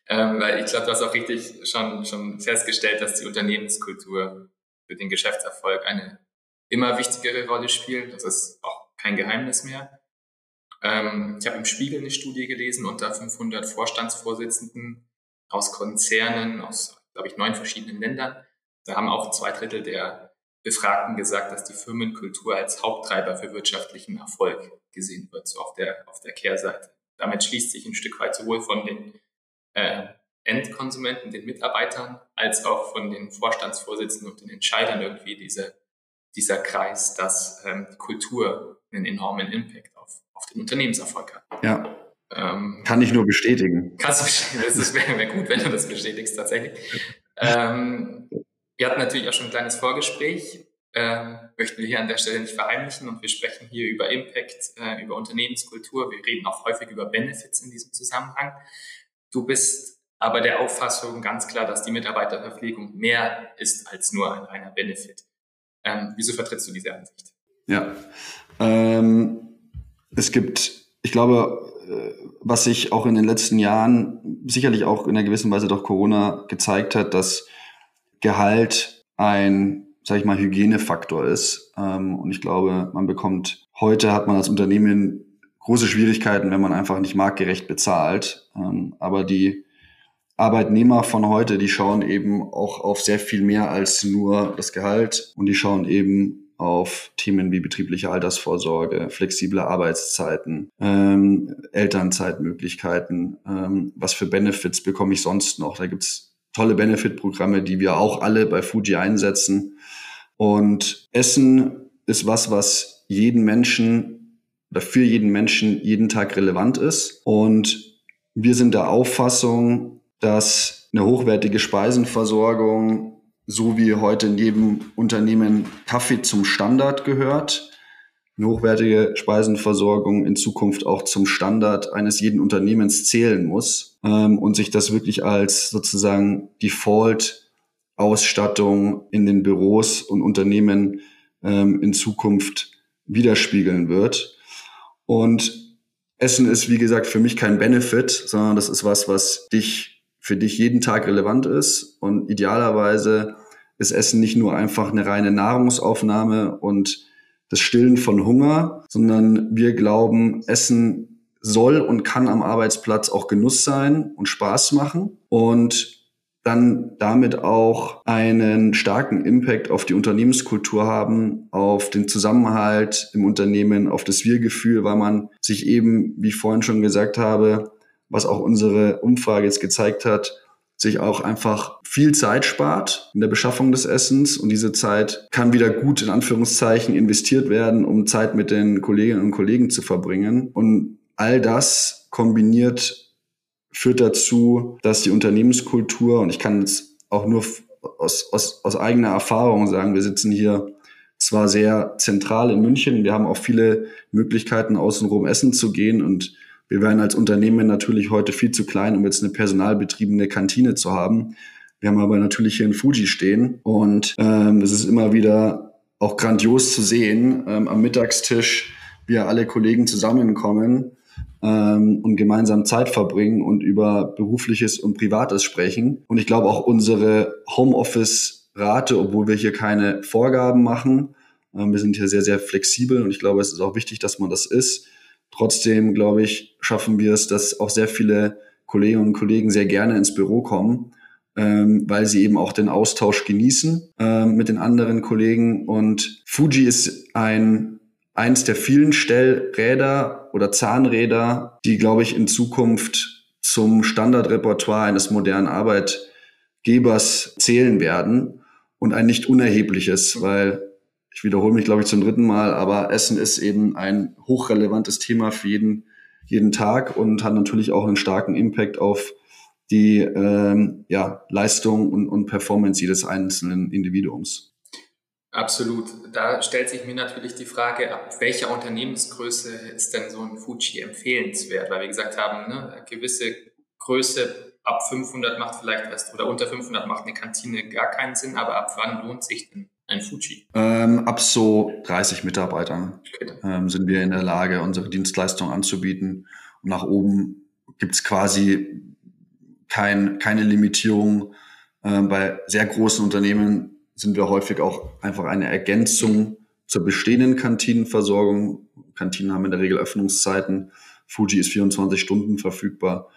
Ähm, 0.07 0.39
weil 0.39 0.63
ich 0.63 0.65
glaube, 0.65 0.87
du 0.87 0.93
hast 0.93 1.03
auch 1.03 1.13
richtig 1.13 1.69
schon, 1.69 2.03
schon 2.05 2.39
festgestellt, 2.39 3.01
dass 3.01 3.19
die 3.19 3.27
Unternehmenskultur 3.27 4.49
für 4.87 4.95
den 4.95 5.09
Geschäftserfolg 5.09 5.85
eine 5.85 6.17
immer 6.69 6.97
wichtigere 6.97 7.45
Rolle 7.45 7.69
spielt. 7.69 8.15
Das 8.15 8.23
ist 8.23 8.63
auch 8.63 8.87
kein 8.97 9.15
Geheimnis 9.15 9.63
mehr. 9.63 9.91
Ähm, 10.83 11.37
ich 11.39 11.47
habe 11.47 11.57
im 11.57 11.65
Spiegel 11.65 11.99
eine 11.99 12.11
Studie 12.11 12.45
gelesen 12.45 12.85
unter 12.85 13.13
500 13.13 13.65
Vorstandsvorsitzenden 13.65 15.07
aus 15.49 15.71
Konzernen, 15.71 16.61
aus, 16.61 17.01
glaube 17.13 17.29
ich, 17.29 17.37
neun 17.37 17.55
verschiedenen 17.55 17.99
Ländern. 17.99 18.35
Da 18.85 18.95
haben 18.95 19.07
auch 19.07 19.31
zwei 19.31 19.51
Drittel 19.51 19.81
der 19.81 20.35
Befragten 20.63 21.15
gesagt, 21.15 21.51
dass 21.51 21.63
die 21.63 21.73
Firmenkultur 21.73 22.55
als 22.55 22.83
Haupttreiber 22.83 23.37
für 23.37 23.53
wirtschaftlichen 23.53 24.17
Erfolg 24.17 24.71
gesehen 24.91 25.29
wird, 25.31 25.47
so 25.47 25.59
auf 25.59 25.73
der, 25.73 26.07
auf 26.07 26.19
der 26.21 26.33
Kehrseite. 26.33 26.91
Damit 27.17 27.43
schließt 27.43 27.71
sich 27.71 27.85
ein 27.85 27.93
Stück 27.93 28.19
weit 28.19 28.35
sowohl 28.35 28.61
von 28.61 28.85
den 28.85 29.19
äh, 29.73 30.07
Endkonsumenten, 30.43 31.31
den 31.31 31.45
Mitarbeitern, 31.45 32.19
als 32.35 32.65
auch 32.65 32.91
von 32.91 33.11
den 33.11 33.31
Vorstandsvorsitzenden 33.31 34.31
und 34.31 34.41
den 34.41 34.49
Entscheidern 34.49 35.01
irgendwie 35.01 35.37
diese, 35.37 35.75
dieser 36.35 36.57
Kreis, 36.57 37.13
dass 37.15 37.63
ähm, 37.65 37.87
Kultur 37.97 38.81
einen 38.91 39.05
enormen 39.05 39.51
Impact 39.51 39.92
auf, 40.43 40.49
den 40.51 40.61
Unternehmenserfolg 40.61 41.33
hat. 41.35 41.63
Ja. 41.63 41.95
Ähm, 42.31 42.83
Kann 42.85 43.01
ich 43.01 43.13
nur 43.13 43.25
bestätigen. 43.25 43.97
Kannst 43.97 44.21
du 44.21 44.25
bestätigen. 44.25 44.63
Das 44.79 44.93
wäre 44.93 45.17
wär 45.17 45.25
gut, 45.27 45.49
wenn 45.49 45.59
du 45.59 45.69
das 45.69 45.87
bestätigst 45.87 46.35
tatsächlich. 46.35 46.79
Ähm, 47.37 48.29
wir 48.77 48.89
hatten 48.89 48.99
natürlich 48.99 49.27
auch 49.29 49.33
schon 49.33 49.47
ein 49.47 49.51
kleines 49.51 49.75
Vorgespräch. 49.75 50.67
Ähm, 50.95 51.39
möchten 51.57 51.79
wir 51.79 51.87
hier 51.87 51.99
an 51.99 52.07
der 52.07 52.17
Stelle 52.17 52.39
nicht 52.39 52.53
verheimlichen 52.53 53.09
und 53.09 53.21
wir 53.21 53.29
sprechen 53.29 53.67
hier 53.69 53.87
über 53.87 54.09
Impact, 54.09 54.73
äh, 54.77 55.03
über 55.03 55.15
Unternehmenskultur. 55.15 56.11
Wir 56.11 56.23
reden 56.23 56.45
auch 56.45 56.65
häufig 56.65 56.89
über 56.89 57.05
Benefits 57.05 57.61
in 57.61 57.71
diesem 57.71 57.91
Zusammenhang. 57.93 58.53
Du 59.31 59.45
bist 59.45 59.99
aber 60.19 60.41
der 60.41 60.59
Auffassung 60.59 61.21
ganz 61.21 61.47
klar, 61.47 61.65
dass 61.65 61.83
die 61.83 61.91
Mitarbeiterverpflegung 61.91 62.95
mehr 62.95 63.51
ist 63.57 63.87
als 63.87 64.13
nur 64.13 64.33
ein 64.33 64.43
reiner 64.43 64.71
Benefit. 64.71 65.23
Ähm, 65.83 66.13
wieso 66.15 66.33
vertrittst 66.33 66.67
du 66.67 66.73
diese 66.73 66.93
Ansicht? 66.93 67.33
Ja. 67.67 67.95
Ähm, 68.59 69.52
es 70.15 70.31
gibt, 70.31 70.87
ich 71.01 71.11
glaube, 71.11 71.71
äh, 71.89 72.13
was 72.41 72.65
sich 72.65 72.91
auch 72.91 73.05
in 73.05 73.15
den 73.15 73.25
letzten 73.25 73.59
Jahren 73.59 74.19
sicherlich 74.47 74.83
auch 74.83 75.07
in 75.07 75.15
einer 75.15 75.25
gewissen 75.25 75.51
Weise 75.51 75.67
durch 75.67 75.83
Corona 75.83 76.45
gezeigt 76.47 76.95
hat, 76.95 77.13
dass 77.13 77.47
Gehalt 78.19 79.05
ein, 79.17 79.87
sag 80.03 80.17
ich 80.17 80.25
mal, 80.25 80.37
Hygienefaktor 80.37 81.25
ist. 81.25 81.73
Ähm, 81.77 82.15
und 82.15 82.31
ich 82.31 82.41
glaube, 82.41 82.91
man 82.93 83.07
bekommt, 83.07 83.67
heute 83.79 84.11
hat 84.13 84.27
man 84.27 84.35
als 84.35 84.49
Unternehmen 84.49 85.39
große 85.59 85.87
Schwierigkeiten, 85.87 86.51
wenn 86.51 86.61
man 86.61 86.73
einfach 86.73 86.99
nicht 86.99 87.15
marktgerecht 87.15 87.67
bezahlt. 87.67 88.49
Ähm, 88.55 88.95
aber 88.99 89.23
die 89.23 89.65
Arbeitnehmer 90.35 91.03
von 91.03 91.27
heute, 91.27 91.57
die 91.57 91.69
schauen 91.69 92.01
eben 92.01 92.41
auch 92.41 92.81
auf 92.81 92.99
sehr 92.99 93.19
viel 93.19 93.41
mehr 93.41 93.69
als 93.69 94.03
nur 94.03 94.53
das 94.57 94.73
Gehalt 94.73 95.33
und 95.35 95.45
die 95.45 95.53
schauen 95.53 95.85
eben 95.85 96.42
auf 96.57 97.11
Themen 97.17 97.51
wie 97.51 97.59
betriebliche 97.59 98.09
Altersvorsorge, 98.09 99.09
flexible 99.09 99.59
Arbeitszeiten, 99.59 100.69
ähm, 100.79 101.55
Elternzeitmöglichkeiten, 101.71 103.37
ähm, 103.47 103.93
was 103.95 104.13
für 104.13 104.25
Benefits 104.25 104.81
bekomme 104.81 105.13
ich 105.13 105.21
sonst 105.21 105.59
noch. 105.59 105.77
Da 105.77 105.87
gibt's 105.87 106.35
tolle 106.53 106.75
Benefit-Programme, 106.75 107.63
die 107.63 107.79
wir 107.79 107.97
auch 107.97 108.21
alle 108.21 108.45
bei 108.45 108.61
Fuji 108.61 108.95
einsetzen. 108.95 109.77
Und 110.37 111.09
Essen 111.11 111.89
ist 112.05 112.25
was, 112.25 112.51
was 112.51 113.05
jeden 113.07 113.43
Menschen 113.43 114.39
oder 114.71 114.81
für 114.81 115.03
jeden 115.03 115.29
Menschen 115.29 115.81
jeden 115.83 116.09
Tag 116.09 116.35
relevant 116.35 116.77
ist. 116.77 117.21
Und 117.25 117.99
wir 118.33 118.55
sind 118.55 118.73
der 118.73 118.89
Auffassung, 118.89 120.01
dass 120.19 120.89
eine 120.93 121.05
hochwertige 121.05 121.59
Speisenversorgung, 121.59 123.12
so 123.45 123.77
wie 123.77 123.93
heute 123.95 124.27
in 124.27 124.37
jedem 124.37 124.91
Unternehmen 124.95 125.65
Kaffee 125.85 126.21
zum 126.21 126.45
Standard 126.45 127.03
gehört, 127.05 127.69
eine 128.37 128.47
hochwertige 128.47 129.13
Speisenversorgung 129.15 130.25
in 130.25 130.35
Zukunft 130.35 130.87
auch 130.87 131.03
zum 131.03 131.27
Standard 131.27 131.93
eines 131.93 132.19
jeden 132.19 132.39
Unternehmens 132.39 133.05
zählen 133.05 133.45
muss 133.45 133.99
ähm, 134.03 134.39
und 134.39 134.55
sich 134.55 134.71
das 134.71 134.91
wirklich 134.91 135.23
als 135.23 135.69
sozusagen 135.69 136.49
Default-Ausstattung 136.61 139.07
in 139.11 139.27
den 139.27 139.43
Büros 139.43 140.01
und 140.01 140.23
Unternehmen 140.23 141.01
ähm, 141.43 141.83
in 141.83 141.93
Zukunft 141.93 142.71
widerspiegeln 143.05 143.87
wird. 143.87 144.35
Und 145.05 145.77
Essen 146.17 146.49
ist, 146.49 146.69
wie 146.69 146.79
gesagt, 146.79 147.05
für 147.05 147.19
mich 147.19 147.37
kein 147.37 147.59
Benefit, 147.59 148.09
sondern 148.09 148.55
das 148.55 148.69
ist 148.69 148.83
was, 148.83 149.07
was 149.07 149.47
dich 149.49 149.92
für 150.23 150.37
dich 150.37 150.57
jeden 150.57 150.79
Tag 150.79 151.05
relevant 151.05 151.45
ist. 151.45 151.97
Und 151.99 152.31
idealerweise 152.31 153.35
ist 153.77 153.91
Essen 153.91 154.21
nicht 154.21 154.37
nur 154.37 154.55
einfach 154.55 154.89
eine 154.89 155.05
reine 155.05 155.31
Nahrungsaufnahme 155.31 156.57
und 156.59 157.05
das 157.49 157.59
Stillen 157.59 157.97
von 157.97 158.25
Hunger, 158.25 158.85
sondern 158.87 159.49
wir 159.51 159.73
glauben, 159.73 160.41
Essen 160.47 161.27
soll 161.41 161.81
und 161.81 162.03
kann 162.03 162.29
am 162.29 162.41
Arbeitsplatz 162.41 163.09
auch 163.09 163.27
Genuss 163.27 163.65
sein 163.65 164.13
und 164.15 164.29
Spaß 164.29 164.71
machen 164.71 165.17
und 165.27 166.01
dann 166.43 166.95
damit 166.99 167.39
auch 167.39 168.01
einen 168.05 168.73
starken 168.73 169.25
Impact 169.25 169.71
auf 169.71 169.83
die 169.83 169.93
Unternehmenskultur 169.93 170.85
haben, 170.85 171.49
auf 171.51 171.89
den 171.89 172.07
Zusammenhalt 172.07 173.09
im 173.13 173.25
Unternehmen, 173.25 173.89
auf 173.89 174.05
das 174.05 174.23
Wir-Gefühl, 174.23 174.85
weil 174.85 174.95
man 174.95 175.29
sich 175.41 175.67
eben, 175.67 176.15
wie 176.17 176.29
ich 176.29 176.35
vorhin 176.35 176.61
schon 176.61 176.81
gesagt 176.81 177.17
habe, 177.17 177.73
was 178.13 178.25
auch 178.27 178.39
unsere 178.39 178.99
Umfrage 178.99 179.45
jetzt 179.45 179.59
gezeigt 179.59 180.05
hat, 180.05 180.37
sich 180.77 180.99
auch 180.99 181.21
einfach 181.21 181.79
viel 181.83 182.13
Zeit 182.13 182.45
spart 182.45 183.09
in 183.13 183.21
der 183.21 183.27
Beschaffung 183.27 183.71
des 183.71 183.85
Essens 183.85 184.37
und 184.37 184.49
diese 184.49 184.71
Zeit 184.71 185.27
kann 185.31 185.51
wieder 185.51 185.69
gut 185.69 186.01
in 186.01 186.09
Anführungszeichen 186.09 186.95
investiert 186.95 187.49
werden, 187.49 187.85
um 187.85 188.05
Zeit 188.05 188.35
mit 188.35 188.51
den 188.51 188.81
Kolleginnen 188.81 189.21
und 189.21 189.31
Kollegen 189.31 189.69
zu 189.69 189.81
verbringen. 189.81 190.49
Und 190.53 190.99
all 191.15 191.41
das 191.41 192.07
kombiniert 192.11 193.11
führt 193.71 193.99
dazu, 193.99 194.77
dass 194.83 195.01
die 195.01 195.09
Unternehmenskultur, 195.09 196.19
und 196.19 196.29
ich 196.29 196.39
kann 196.39 196.59
jetzt 196.59 196.97
auch 197.09 197.25
nur 197.25 197.43
aus, 197.97 198.31
aus, 198.31 198.61
aus 198.63 198.75
eigener 198.75 199.09
Erfahrung 199.09 199.67
sagen, 199.67 199.95
wir 199.95 200.03
sitzen 200.03 200.31
hier 200.31 200.73
zwar 201.17 201.47
sehr 201.47 201.95
zentral 201.97 202.51
in 202.51 202.61
München, 202.61 203.03
wir 203.03 203.13
haben 203.13 203.25
auch 203.25 203.37
viele 203.37 203.87
Möglichkeiten, 204.11 204.75
außenrum 204.75 205.25
essen 205.25 205.53
zu 205.53 205.71
gehen 205.71 206.03
und 206.03 206.35
wir 206.73 206.81
wären 206.81 207.01
als 207.01 207.13
Unternehmen 207.13 207.67
natürlich 207.67 208.09
heute 208.09 208.31
viel 208.31 208.49
zu 208.49 208.65
klein, 208.65 208.95
um 208.95 209.05
jetzt 209.05 209.21
eine 209.21 209.31
personalbetriebene 209.31 210.27
Kantine 210.27 210.73
zu 210.73 210.91
haben. 210.91 211.35
Wir 211.79 211.89
haben 211.89 211.99
aber 211.99 212.17
natürlich 212.17 212.57
hier 212.57 212.65
in 212.65 212.73
Fuji 212.73 213.05
stehen 213.05 213.59
und 213.61 214.15
ähm, 214.17 214.59
es 214.63 214.71
ist 214.71 214.85
immer 214.85 215.13
wieder 215.13 215.75
auch 215.99 216.17
grandios 216.17 216.73
zu 216.73 216.81
sehen 216.81 217.43
ähm, 217.47 217.67
am 217.67 217.83
Mittagstisch, 217.83 218.73
wie 219.05 219.19
alle 219.19 219.45
Kollegen 219.45 219.85
zusammenkommen 219.85 220.93
ähm, 221.43 221.99
und 222.01 222.15
gemeinsam 222.15 222.65
Zeit 222.65 222.89
verbringen 222.89 223.43
und 223.43 223.61
über 223.61 224.05
berufliches 224.05 224.79
und 224.79 224.97
privates 224.97 225.43
sprechen. 225.43 226.03
Und 226.07 226.17
ich 226.17 226.25
glaube 226.25 226.47
auch 226.47 226.61
unsere 226.61 227.35
Homeoffice-Rate, 227.55 228.97
obwohl 228.97 229.27
wir 229.27 229.35
hier 229.35 229.53
keine 229.53 230.01
Vorgaben 230.01 230.63
machen, 230.63 231.13
ähm, 231.53 231.71
wir 231.71 231.77
sind 231.77 231.97
hier 231.97 232.07
sehr, 232.07 232.23
sehr 232.23 232.39
flexibel 232.39 233.03
und 233.03 233.11
ich 233.11 233.19
glaube, 233.19 233.41
es 233.41 233.53
ist 233.53 233.61
auch 233.61 233.75
wichtig, 233.75 233.99
dass 233.99 234.17
man 234.17 234.31
das 234.31 234.47
ist 234.47 234.87
Trotzdem, 235.35 235.93
glaube 235.93 236.21
ich, 236.21 236.55
schaffen 236.59 236.99
wir 236.99 237.13
es, 237.13 237.27
dass 237.27 237.59
auch 237.59 237.69
sehr 237.69 237.87
viele 237.87 238.39
Kolleginnen 238.65 239.07
und 239.07 239.13
Kollegen 239.13 239.49
sehr 239.49 239.65
gerne 239.65 239.97
ins 239.97 240.13
Büro 240.13 240.43
kommen, 240.43 240.93
ähm, 241.35 241.85
weil 241.87 242.05
sie 242.05 242.23
eben 242.23 242.37
auch 242.37 242.53
den 242.53 242.69
Austausch 242.69 243.25
genießen 243.25 243.93
ähm, 243.99 244.35
mit 244.35 244.49
den 244.49 244.59
anderen 244.59 245.01
Kollegen. 245.01 245.67
Und 245.67 246.21
Fuji 246.25 246.65
ist 246.65 247.15
ein 247.15 247.79
eins 248.13 248.43
der 248.43 248.55
vielen 248.55 248.93
Stellräder 248.93 250.29
oder 250.33 250.51
Zahnräder, 250.51 251.59
die, 251.65 251.77
glaube 251.77 252.03
ich, 252.03 252.15
in 252.15 252.27
Zukunft 252.27 253.25
zum 253.41 253.83
Standardrepertoire 253.83 254.83
eines 254.83 255.09
modernen 255.09 255.47
Arbeitgebers 255.47 257.35
zählen 257.39 257.79
werden 257.79 258.43
und 258.77 258.93
ein 258.93 259.07
nicht 259.07 259.27
unerhebliches, 259.27 260.21
weil 260.21 260.72
ich 261.13 261.23
wiederhole 261.23 261.53
mich, 261.53 261.65
glaube 261.65 261.81
ich, 261.81 261.87
zum 261.87 262.01
dritten 262.01 262.25
Mal, 262.25 262.53
aber 262.53 262.91
Essen 262.91 263.17
ist 263.17 263.37
eben 263.37 263.75
ein 263.75 264.15
hochrelevantes 264.27 264.99
Thema 264.99 265.31
für 265.31 265.47
jeden, 265.47 265.87
jeden 266.25 266.51
Tag 266.51 266.97
und 266.97 267.23
hat 267.23 267.33
natürlich 267.33 267.71
auch 267.71 267.85
einen 267.85 267.95
starken 267.95 268.35
Impact 268.35 268.79
auf 268.79 269.13
die 269.69 269.99
ähm, 269.99 270.85
ja, 270.87 271.25
Leistung 271.29 271.91
und, 271.91 272.07
und 272.07 272.25
Performance 272.25 272.81
jedes 272.81 273.05
einzelnen 273.05 273.71
Individuums. 273.71 274.53
Absolut. 275.31 275.85
Da 276.11 276.43
stellt 276.43 276.69
sich 276.69 276.85
mir 276.85 276.93
natürlich 276.93 277.33
die 277.33 277.45
Frage, 277.45 277.91
ab 277.91 278.15
welcher 278.19 278.53
Unternehmensgröße 278.53 279.55
ist 279.75 279.93
denn 279.93 280.11
so 280.11 280.21
ein 280.21 280.37
Fuji 280.37 280.81
empfehlenswert? 280.81 281.71
Weil 281.71 281.81
wir 281.81 281.87
gesagt 281.87 282.17
haben, 282.17 282.51
ne, 282.51 282.85
gewisse 282.87 283.35
Größe 283.79 284.53
ab 284.63 284.87
500 284.87 285.39
macht 285.39 285.59
vielleicht 285.59 285.85
erst 285.85 286.13
oder 286.13 286.27
unter 286.27 286.45
500 286.47 286.87
macht 286.87 287.05
eine 287.05 287.13
Kantine 287.13 287.67
gar 287.69 287.89
keinen 287.89 288.15
Sinn, 288.15 288.37
aber 288.37 288.55
ab 288.55 288.71
wann 288.77 289.07
lohnt 289.07 289.23
sich 289.23 289.49
denn 289.49 289.69
ein 289.93 290.01
Fuji? 290.01 290.47
Ähm, 290.53 291.07
ab 291.07 291.19
so 291.19 291.71
30 291.85 292.23
Mitarbeitern 292.23 292.99
ähm, 293.43 293.69
sind 293.69 293.87
wir 293.87 294.01
in 294.01 294.11
der 294.11 294.23
Lage, 294.23 294.61
unsere 294.61 294.89
Dienstleistung 294.89 295.51
anzubieten. 295.51 296.27
Und 296.61 296.69
nach 296.69 296.83
oben 296.83 297.49
gibt 297.77 297.95
es 297.95 298.03
quasi 298.03 298.81
kein, 299.69 300.19
keine 300.19 300.43
Limitierung. 300.43 301.33
Ähm, 301.83 302.09
bei 302.09 302.39
sehr 302.47 302.65
großen 302.65 303.03
Unternehmen 303.03 303.77
sind 303.95 304.15
wir 304.15 304.29
häufig 304.29 304.59
auch 304.59 304.89
einfach 305.01 305.25
eine 305.25 305.47
Ergänzung 305.47 306.37
zur 306.67 306.83
bestehenden 306.83 307.35
Kantinenversorgung. 307.35 308.67
Kantinen 308.95 309.33
haben 309.33 309.45
in 309.45 309.51
der 309.51 309.59
Regel 309.59 309.77
Öffnungszeiten. 309.77 310.71
Fuji 311.07 311.39
ist 311.39 311.51
24 311.51 311.99
Stunden 311.99 312.37
verfügbar. 312.37 313.09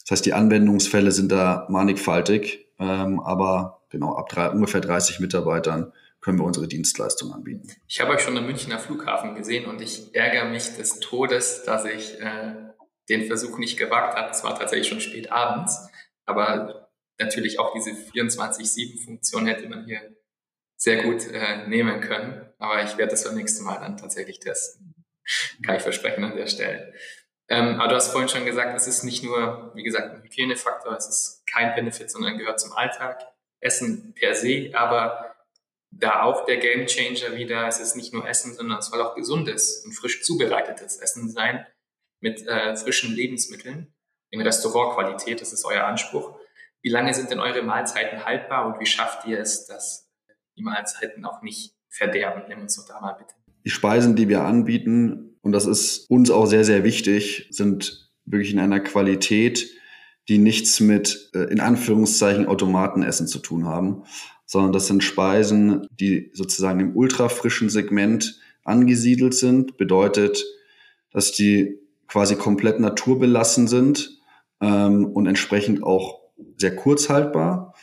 Das 0.00 0.10
heißt, 0.10 0.26
die 0.26 0.32
Anwendungsfälle 0.32 1.12
sind 1.12 1.30
da 1.30 1.66
mannigfaltig, 1.68 2.66
ähm, 2.78 3.20
aber 3.20 3.82
genau 3.90 4.16
ab 4.16 4.28
drei, 4.28 4.50
ungefähr 4.50 4.80
30 4.80 5.20
Mitarbeitern 5.20 5.92
können 6.20 6.38
wir 6.38 6.44
unsere 6.44 6.66
Dienstleistung 6.66 7.32
anbieten. 7.32 7.68
Ich 7.86 8.00
habe 8.00 8.12
euch 8.12 8.20
schon 8.20 8.36
am 8.36 8.46
Münchner 8.46 8.78
Flughafen 8.78 9.34
gesehen 9.34 9.66
und 9.66 9.80
ich 9.80 10.14
ärgere 10.14 10.46
mich 10.46 10.76
des 10.76 11.00
Todes, 11.00 11.62
dass 11.64 11.84
ich 11.84 12.20
äh, 12.20 12.54
den 13.08 13.26
Versuch 13.26 13.58
nicht 13.58 13.78
gewagt 13.78 14.16
habe. 14.16 14.30
Es 14.30 14.42
war 14.42 14.58
tatsächlich 14.58 14.88
schon 14.88 15.00
spät 15.00 15.30
abends, 15.30 15.88
aber 16.26 16.90
natürlich 17.18 17.58
auch 17.58 17.72
diese 17.72 17.90
24-7-Funktion 17.90 19.46
hätte 19.46 19.68
man 19.68 19.84
hier 19.84 20.00
sehr 20.76 21.02
gut 21.02 21.26
äh, 21.32 21.66
nehmen 21.68 22.00
können. 22.00 22.48
Aber 22.58 22.82
ich 22.82 22.96
werde 22.96 23.10
das 23.12 23.24
beim 23.24 23.34
nächsten 23.34 23.64
Mal 23.64 23.78
dann 23.78 23.96
tatsächlich 23.96 24.40
testen. 24.40 24.94
Kann 25.64 25.76
ich 25.76 25.82
versprechen 25.82 26.24
an 26.24 26.36
der 26.36 26.46
Stelle. 26.46 26.92
Ähm, 27.48 27.80
aber 27.80 27.88
du 27.88 27.96
hast 27.96 28.10
vorhin 28.10 28.28
schon 28.28 28.44
gesagt, 28.44 28.76
es 28.76 28.86
ist 28.86 29.04
nicht 29.04 29.24
nur, 29.24 29.72
wie 29.74 29.82
gesagt, 29.82 30.14
ein 30.14 30.22
Hygienefaktor, 30.22 30.94
es 30.96 31.08
ist 31.08 31.46
kein 31.46 31.74
Benefit, 31.74 32.10
sondern 32.10 32.38
gehört 32.38 32.60
zum 32.60 32.72
Alltag. 32.72 33.22
Essen 33.60 34.14
per 34.14 34.34
se, 34.34 34.70
aber 34.74 35.27
da 35.90 36.22
auch 36.22 36.44
der 36.44 36.58
Gamechanger 36.58 37.36
wieder, 37.36 37.66
es 37.66 37.80
ist 37.80 37.96
nicht 37.96 38.12
nur 38.12 38.28
Essen, 38.28 38.54
sondern 38.54 38.78
es 38.78 38.86
soll 38.86 39.00
auch 39.00 39.14
gesundes 39.14 39.84
und 39.84 39.92
frisch 39.92 40.22
zubereitetes 40.22 40.98
Essen 40.98 41.30
sein 41.30 41.66
mit 42.20 42.46
äh, 42.46 42.76
frischen 42.76 43.14
Lebensmitteln 43.14 43.94
in 44.30 44.40
Restaurantqualität, 44.40 45.40
das 45.40 45.52
ist 45.52 45.64
euer 45.64 45.84
Anspruch. 45.84 46.38
Wie 46.82 46.90
lange 46.90 47.14
sind 47.14 47.30
denn 47.30 47.40
eure 47.40 47.62
Mahlzeiten 47.62 48.24
haltbar 48.24 48.66
und 48.66 48.80
wie 48.80 48.86
schafft 48.86 49.26
ihr 49.26 49.40
es, 49.40 49.66
dass 49.66 50.08
die 50.56 50.62
Mahlzeiten 50.62 51.24
auch 51.24 51.42
nicht 51.42 51.74
verderben? 51.88 52.42
Nimm 52.48 52.60
uns 52.60 52.76
doch 52.76 52.86
da 52.86 53.00
mal 53.00 53.14
bitte 53.14 53.34
die 53.68 53.70
Speisen, 53.70 54.16
die 54.16 54.30
wir 54.30 54.44
anbieten, 54.44 55.36
und 55.42 55.52
das 55.52 55.66
ist 55.66 56.10
uns 56.10 56.30
auch 56.30 56.46
sehr, 56.46 56.64
sehr 56.64 56.84
wichtig, 56.84 57.48
sind 57.50 58.10
wirklich 58.24 58.52
in 58.52 58.58
einer 58.58 58.80
Qualität, 58.80 59.68
die 60.28 60.38
nichts 60.38 60.80
mit, 60.80 61.30
äh, 61.34 61.50
in 61.50 61.60
Anführungszeichen, 61.60 62.46
Automatenessen 62.46 63.26
zu 63.26 63.38
tun 63.38 63.66
haben, 63.66 64.04
sondern 64.48 64.72
das 64.72 64.86
sind 64.86 65.04
Speisen, 65.04 65.86
die 65.92 66.30
sozusagen 66.32 66.80
im 66.80 66.96
ultrafrischen 66.96 67.68
Segment 67.68 68.40
angesiedelt 68.64 69.34
sind. 69.34 69.76
Bedeutet, 69.76 70.42
dass 71.12 71.32
die 71.32 71.78
quasi 72.08 72.34
komplett 72.34 72.80
naturbelassen 72.80 73.68
sind 73.68 74.18
ähm, 74.62 75.04
und 75.04 75.26
entsprechend 75.26 75.82
auch 75.82 76.20
sehr 76.56 76.74
kurz 76.74 77.10
haltbar 77.10 77.74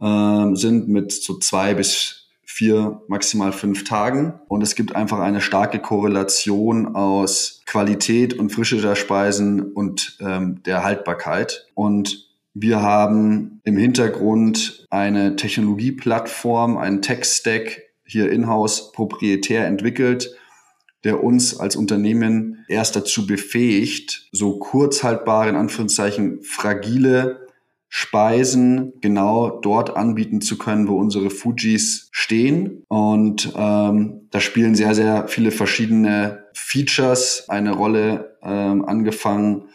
ähm, 0.00 0.56
sind 0.56 0.88
mit 0.88 1.12
so 1.12 1.38
zwei 1.38 1.74
bis 1.74 2.30
vier, 2.42 3.02
maximal 3.06 3.52
fünf 3.52 3.84
Tagen. 3.84 4.40
Und 4.48 4.62
es 4.62 4.76
gibt 4.76 4.96
einfach 4.96 5.18
eine 5.18 5.42
starke 5.42 5.78
Korrelation 5.78 6.94
aus 6.94 7.60
Qualität 7.66 8.32
und 8.32 8.50
Frische 8.50 8.80
der 8.80 8.94
Speisen 8.94 9.60
und 9.72 10.16
ähm, 10.20 10.62
der 10.62 10.84
Haltbarkeit. 10.84 11.66
Und 11.74 12.33
wir 12.54 12.80
haben 12.80 13.60
im 13.64 13.76
Hintergrund 13.76 14.86
eine 14.88 15.34
Technologieplattform, 15.34 16.78
einen 16.78 17.02
Tech-Stack 17.02 17.82
hier 18.04 18.30
in-house 18.30 18.92
proprietär 18.92 19.66
entwickelt, 19.66 20.36
der 21.02 21.22
uns 21.22 21.58
als 21.58 21.74
Unternehmen 21.74 22.64
erst 22.68 22.94
dazu 22.94 23.26
befähigt, 23.26 24.28
so 24.30 24.58
kurzhaltbare, 24.58 25.48
in 25.48 25.56
Anführungszeichen 25.56 26.42
fragile 26.42 27.48
Speisen 27.88 28.94
genau 29.00 29.60
dort 29.60 29.96
anbieten 29.96 30.40
zu 30.40 30.56
können, 30.56 30.88
wo 30.88 30.96
unsere 30.96 31.30
Fujis 31.30 32.08
stehen. 32.12 32.84
Und 32.88 33.52
ähm, 33.56 34.28
da 34.30 34.40
spielen 34.40 34.74
sehr, 34.74 34.94
sehr 34.94 35.28
viele 35.28 35.50
verschiedene 35.50 36.44
Features 36.54 37.48
eine 37.48 37.72
Rolle, 37.72 38.36
ähm, 38.42 38.84
angefangen 38.84 39.68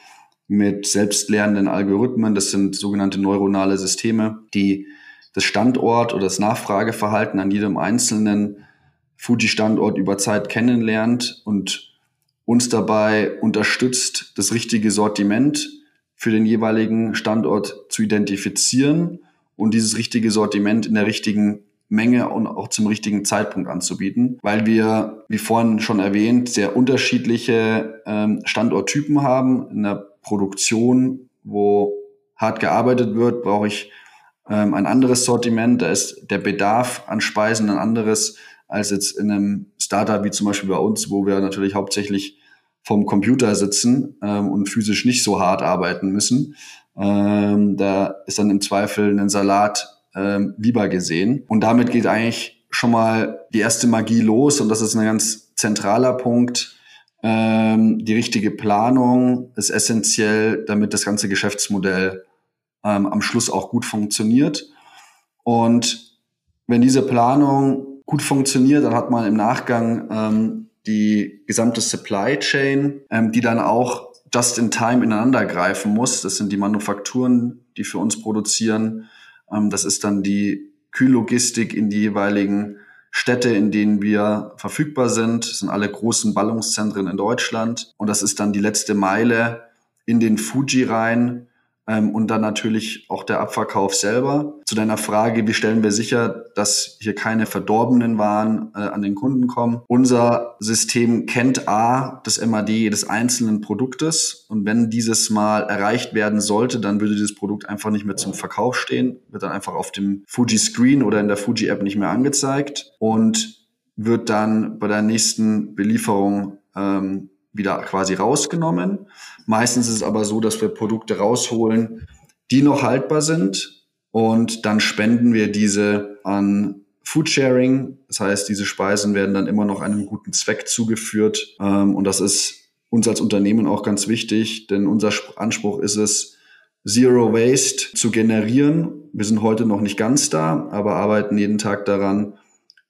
mit 0.50 0.88
selbstlernenden 0.88 1.70
Algorithmen. 1.70 2.36
Das 2.36 2.52
sind 2.52 2.76
sogenannte 2.76 3.22
neuronale 3.22 3.78
Systeme, 3.78 4.40
die 4.54 4.88
das 5.34 5.44
Standort 5.44 6.14
oder 6.14 6.24
das 6.24 6.40
Nachfrageverhalten 6.40 7.40
an 7.40 7.52
jedem 7.52 7.78
einzelnen 7.78 8.66
Fuji-Standort 9.16 9.98
über 9.98 10.18
Zeit 10.18 10.50
kennenlernt 10.50 11.42
und 11.46 11.94
uns 12.46 12.68
dabei 12.68 13.40
unterstützt, 13.40 14.34
das 14.38 14.52
richtige 14.54 14.90
Sortiment 14.90 15.70
für 16.16 16.32
den 16.32 16.46
jeweiligen 16.46 17.14
Standort 17.14 17.86
zu 17.90 18.02
identifizieren 18.02 19.20
und 19.56 19.74
dieses 19.74 19.98
richtige 19.98 20.32
Sortiment 20.32 20.88
in 20.88 20.96
der 20.96 21.06
richtigen 21.06 21.60
Menge 21.90 22.30
und 22.30 22.48
auch 22.48 22.70
zum 22.70 22.88
richtigen 22.88 23.24
Zeitpunkt 23.24 23.70
anzubieten, 23.70 24.40
weil 24.42 24.66
wir, 24.66 25.26
wie 25.28 25.38
vorhin 25.38 25.80
schon 25.80 26.00
erwähnt, 26.00 26.50
sehr 26.50 26.76
unterschiedliche 26.76 28.02
ähm, 28.06 28.42
Standorttypen 28.46 29.22
haben. 29.22 29.70
In 29.70 29.84
der 29.84 30.09
Produktion, 30.30 31.28
wo 31.44 31.92
hart 32.36 32.60
gearbeitet 32.60 33.16
wird, 33.16 33.42
brauche 33.42 33.66
ich 33.66 33.92
ähm, 34.48 34.76
ein 34.76 34.86
anderes 34.86 35.26
Sortiment. 35.26 35.82
Da 35.82 35.90
ist 35.90 36.28
der 36.30 36.38
Bedarf 36.38 37.04
an 37.08 37.20
Speisen 37.20 37.70
ein 37.70 37.80
anderes 37.80 38.38
als 38.68 38.92
jetzt 38.92 39.18
in 39.18 39.32
einem 39.32 39.72
Startup 39.80 40.24
wie 40.24 40.30
zum 40.30 40.46
Beispiel 40.46 40.70
bei 40.70 40.78
uns, 40.78 41.10
wo 41.10 41.26
wir 41.26 41.40
natürlich 41.40 41.74
hauptsächlich 41.74 42.38
vom 42.84 43.08
Computer 43.08 43.56
sitzen 43.56 44.18
ähm, 44.22 44.52
und 44.52 44.70
physisch 44.70 45.04
nicht 45.04 45.24
so 45.24 45.40
hart 45.40 45.64
arbeiten 45.64 46.12
müssen. 46.12 46.56
Ähm, 46.96 47.76
da 47.76 48.16
ist 48.28 48.38
dann 48.38 48.52
im 48.52 48.62
Zweifel 48.62 49.20
ein 49.20 49.30
Salat 49.30 49.88
ähm, 50.16 50.54
lieber 50.60 50.88
gesehen. 50.90 51.44
Und 51.48 51.62
damit 51.62 51.92
geht 51.92 52.06
eigentlich 52.06 52.64
schon 52.70 52.92
mal 52.92 53.40
die 53.52 53.60
erste 53.60 53.88
Magie 53.88 54.22
los 54.22 54.62
und 54.62 54.70
das 54.70 54.82
ist 54.82 54.96
ein 54.96 55.06
ganz 55.06 55.56
zentraler 55.56 56.14
Punkt. 56.14 56.79
Ähm, 57.22 58.04
die 58.04 58.14
richtige 58.14 58.52
Planung 58.52 59.52
ist 59.56 59.70
essentiell, 59.70 60.64
damit 60.66 60.94
das 60.94 61.06
ganze 61.06 61.28
Geschäftsmodell 61.28 62.26
ähm, 62.84 63.08
am 63.08 63.22
Schluss 63.22 63.50
auch 63.50 63.70
gut 63.70 63.86
funktioniert. 63.86 64.70
Und 65.44 66.18
wenn 66.68 66.82
diese 66.82 67.02
Planung 67.02 68.02
gut 68.06 68.22
funktioniert, 68.22 68.84
dann 68.84 68.94
hat 68.94 69.10
man 69.10 69.26
im 69.26 69.36
Nachgang 69.36 70.08
ähm, 70.12 70.70
die 70.88 71.44
gesamte 71.46 71.82
Supply 71.82 72.38
Chain, 72.40 73.02
ähm, 73.10 73.32
die 73.32 73.42
dann 73.42 73.60
auch 73.60 74.10
just 74.34 74.58
in 74.58 74.72
time 74.72 75.04
ineinander 75.04 75.46
greifen 75.46 75.94
muss. 75.94 76.22
Das 76.22 76.38
sind 76.38 76.52
die 76.52 76.58
Manufakturen, 76.58 77.66
die 77.78 77.84
für 77.84 77.98
uns 77.98 78.22
produzieren. 78.22 79.10
Ähm, 79.52 79.70
das 79.70 79.86
ist 79.86 80.04
dann 80.04 80.24
die 80.24 80.72
Kühllogistik 80.92 81.74
in 81.74 81.90
die 81.90 82.02
jeweiligen 82.02 82.78
Städte, 83.12 83.50
in 83.50 83.72
denen 83.72 84.02
wir 84.02 84.54
verfügbar 84.58 85.10
sind. 85.10 85.46
Das 85.50 85.60
sind 85.60 85.70
alle 85.70 85.90
großen 85.90 86.34
Ballungszentren 86.34 87.08
in 87.08 87.18
Deutschland. 87.18 87.94
Und 87.98 88.08
das 88.08 88.24
ist 88.24 88.40
dann 88.40 88.54
die 88.54 88.60
letzte 88.60 88.94
Meile 88.94 89.70
in 90.06 90.20
den 90.20 90.38
Fuji 90.38 90.84
rein, 90.84 91.49
und 91.90 92.28
dann 92.28 92.42
natürlich 92.42 93.06
auch 93.10 93.24
der 93.24 93.40
Abverkauf 93.40 93.96
selber. 93.96 94.60
Zu 94.66 94.76
deiner 94.76 94.98
Frage, 94.98 95.48
wie 95.48 95.54
stellen 95.54 95.82
wir 95.82 95.92
sicher, 95.92 96.46
dass 96.56 96.98
hier 97.02 97.16
keine 97.16 97.46
verdorbenen 97.46 98.18
Waren 98.18 98.72
äh, 98.76 98.80
an 98.80 99.02
den 99.02 99.16
Kunden 99.16 99.48
kommen? 99.48 99.82
Unser 99.88 100.56
System 100.60 101.26
kennt 101.26 101.68
A, 101.68 102.22
das 102.24 102.46
MAD 102.46 102.70
des 102.92 103.10
einzelnen 103.10 103.62
Produktes 103.62 104.46
und 104.50 104.66
wenn 104.66 104.90
dieses 104.90 105.30
mal 105.30 105.62
erreicht 105.62 106.14
werden 106.14 106.42
sollte, 106.42 106.80
dann 106.80 107.02
würde 107.02 107.16
dieses 107.16 107.34
Produkt 107.34 107.68
einfach 107.68 107.90
nicht 107.90 108.06
mehr 108.06 108.16
zum 108.16 108.34
Verkauf 108.34 108.78
stehen, 108.78 109.20
wird 109.30 109.44
dann 109.44 109.52
einfach 109.52 109.74
auf 109.74 109.92
dem 109.92 110.24
Fuji 110.28 110.58
Screen 110.58 111.02
oder 111.02 111.20
in 111.20 111.28
der 111.28 111.38
Fuji 111.38 111.68
App 111.68 111.82
nicht 111.82 111.96
mehr 111.96 112.10
angezeigt 112.10 112.92
und 113.00 113.68
wird 113.96 114.30
dann 114.30 114.80
bei 114.80 114.88
der 114.88 115.02
nächsten 115.02 115.76
Belieferung 115.76 116.58
ähm, 116.76 117.30
wieder 117.52 117.80
quasi 117.80 118.14
rausgenommen. 118.14 119.08
Meistens 119.50 119.88
ist 119.88 119.96
es 119.96 120.04
aber 120.04 120.26
so, 120.26 120.42
dass 120.42 120.62
wir 120.62 120.70
Produkte 120.70 121.18
rausholen, 121.18 122.06
die 122.52 122.62
noch 122.62 122.84
haltbar 122.84 123.24
sind 123.24 123.84
und 124.12 124.64
dann 124.64 124.80
spenden 124.80 125.34
wir 125.34 125.52
diese 125.52 126.20
an 126.24 126.82
Foodsharing. 127.02 127.98
Das 128.08 128.20
heißt, 128.20 128.48
diese 128.48 128.68
Speisen 128.68 129.16
werden 129.16 129.34
dann 129.34 129.48
immer 129.48 129.66
noch 129.66 129.82
einem 129.82 130.06
guten 130.06 130.34
Zweck 130.34 130.68
zugeführt. 130.68 131.56
Ähm, 131.60 131.96
und 131.96 132.04
das 132.04 132.22
ist 132.22 132.70
uns 132.92 133.08
als 133.08 133.22
Unternehmen 133.22 133.66
auch 133.66 133.82
ganz 133.82 134.08
wichtig, 134.08 134.68
denn 134.68 134.86
unser 134.86 135.12
Anspruch 135.38 135.80
ist 135.80 135.96
es, 135.96 136.38
Zero 136.86 137.34
Waste 137.34 137.96
zu 137.96 138.12
generieren. 138.12 139.10
Wir 139.14 139.26
sind 139.26 139.42
heute 139.42 139.66
noch 139.66 139.82
nicht 139.82 139.98
ganz 139.98 140.30
da, 140.30 140.68
aber 140.70 140.94
arbeiten 140.98 141.40
jeden 141.40 141.58
Tag 141.58 141.86
daran, 141.86 142.38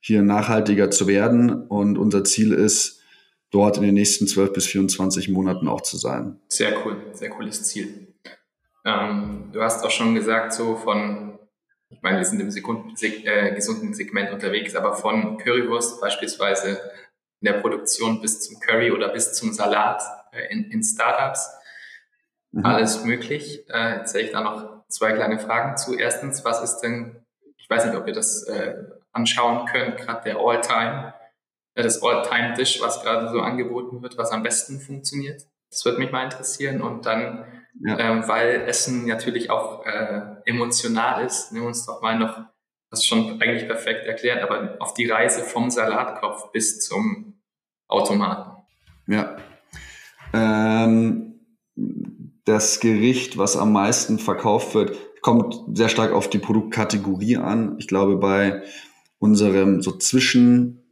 hier 0.02 0.24
nachhaltiger 0.24 0.92
zu 0.92 1.08
werden. 1.08 1.54
Und 1.54 1.98
unser 1.98 2.26
Ziel 2.26 2.52
ist, 2.52 2.99
dort 3.52 3.78
in 3.78 3.84
den 3.84 3.96
nächsten 3.96 4.28
12 4.28 4.54
bis 4.54 4.68
24 4.68 5.30
Monaten 5.30 5.68
auch 5.68 5.82
zu 5.82 5.98
sein. 5.98 6.40
Sehr 6.50 6.86
cool, 6.86 6.98
sehr 7.14 7.30
cooles 7.30 7.64
Ziel. 7.64 8.14
Ähm, 8.86 9.50
du 9.52 9.62
hast 9.62 9.84
auch 9.84 9.92
schon 9.92 10.16
gesagt, 10.16 10.54
so 10.54 10.76
von, 10.76 11.40
ich 11.90 12.02
meine, 12.02 12.18
wir 12.18 12.26
sind 12.26 12.40
im 12.40 12.52
Sekunden, 12.52 12.94
äh, 13.02 13.54
gesunden 13.56 13.94
Segment 13.94 14.32
unterwegs, 14.32 14.76
aber 14.76 14.94
von 14.94 15.38
Currywurst 15.38 16.00
beispielsweise 16.00 16.80
in 17.42 17.46
der 17.46 17.60
Produktion 17.60 18.22
bis 18.22 18.42
zum 18.42 18.60
Curry 18.60 18.92
oder 18.92 19.10
bis 19.10 19.34
zum 19.34 19.54
Salat 19.54 20.02
äh, 20.32 20.52
in, 20.52 20.66
in 20.72 20.84
Startups. 20.84 21.50
Mhm. 22.52 22.66
Alles 22.66 23.04
möglich. 23.04 23.66
Äh, 23.70 23.98
jetzt 23.98 24.14
hätte 24.14 24.26
ich 24.26 24.32
da 24.32 24.42
noch 24.42 24.88
zwei 24.88 25.14
kleine 25.14 25.40
Fragen 25.40 25.78
zu. 25.78 25.96
Erstens, 25.98 26.44
was 26.46 26.62
ist 26.64 26.80
denn, 26.80 27.24
ich 27.58 27.70
weiß 27.70 27.86
nicht, 27.86 27.96
ob 27.96 28.08
ihr 28.08 28.14
das 28.14 28.44
äh, 28.44 28.76
anschauen 29.12 29.66
könnt, 29.68 29.98
gerade 29.98 30.24
der 30.24 30.38
All-Time 30.38 31.14
das 31.84 32.02
All-Time-Dish, 32.02 32.82
was 32.82 33.02
gerade 33.02 33.30
so 33.30 33.40
angeboten 33.40 34.02
wird, 34.02 34.18
was 34.18 34.32
am 34.32 34.44
besten 34.44 34.80
funktioniert. 34.80 35.46
Das 35.70 35.86
würde 35.86 36.00
mich 36.00 36.12
mal 36.12 36.24
interessieren. 36.24 36.82
Und 36.82 37.06
dann, 37.06 37.46
ja. 37.82 37.98
ähm, 38.00 38.28
weil 38.28 38.62
Essen 38.68 39.06
natürlich 39.06 39.50
auch 39.50 39.86
äh, 39.86 40.22
emotional 40.46 41.26
ist, 41.26 41.52
nehmen 41.52 41.66
wir 41.66 41.68
uns 41.70 41.86
doch 41.86 42.02
mal 42.02 42.18
noch, 42.18 42.40
das 42.90 43.02
ist 43.02 43.08
schon 43.08 43.42
eigentlich 43.42 43.68
perfekt 43.68 44.06
erklärt, 44.06 44.42
aber 44.42 44.78
auf 44.80 44.94
die 44.94 45.08
Reise 45.08 45.44
vom 45.44 45.70
Salatkopf 45.70 46.52
bis 46.52 46.80
zum 46.80 47.40
Automaten. 47.88 48.64
Ja. 49.08 49.38
Ähm, 50.34 51.40
das 52.46 52.80
Gericht, 52.80 53.38
was 53.38 53.56
am 53.56 53.72
meisten 53.72 54.18
verkauft 54.18 54.74
wird, 54.74 54.98
kommt 55.22 55.56
sehr 55.74 55.90
stark 55.90 56.12
auf 56.14 56.30
die 56.30 56.40
Produktkategorie 56.40 57.38
an. 57.38 57.76
Ich 57.78 57.88
glaube, 57.88 58.18
bei 58.18 58.64
unserem 59.20 59.82
so 59.82 59.92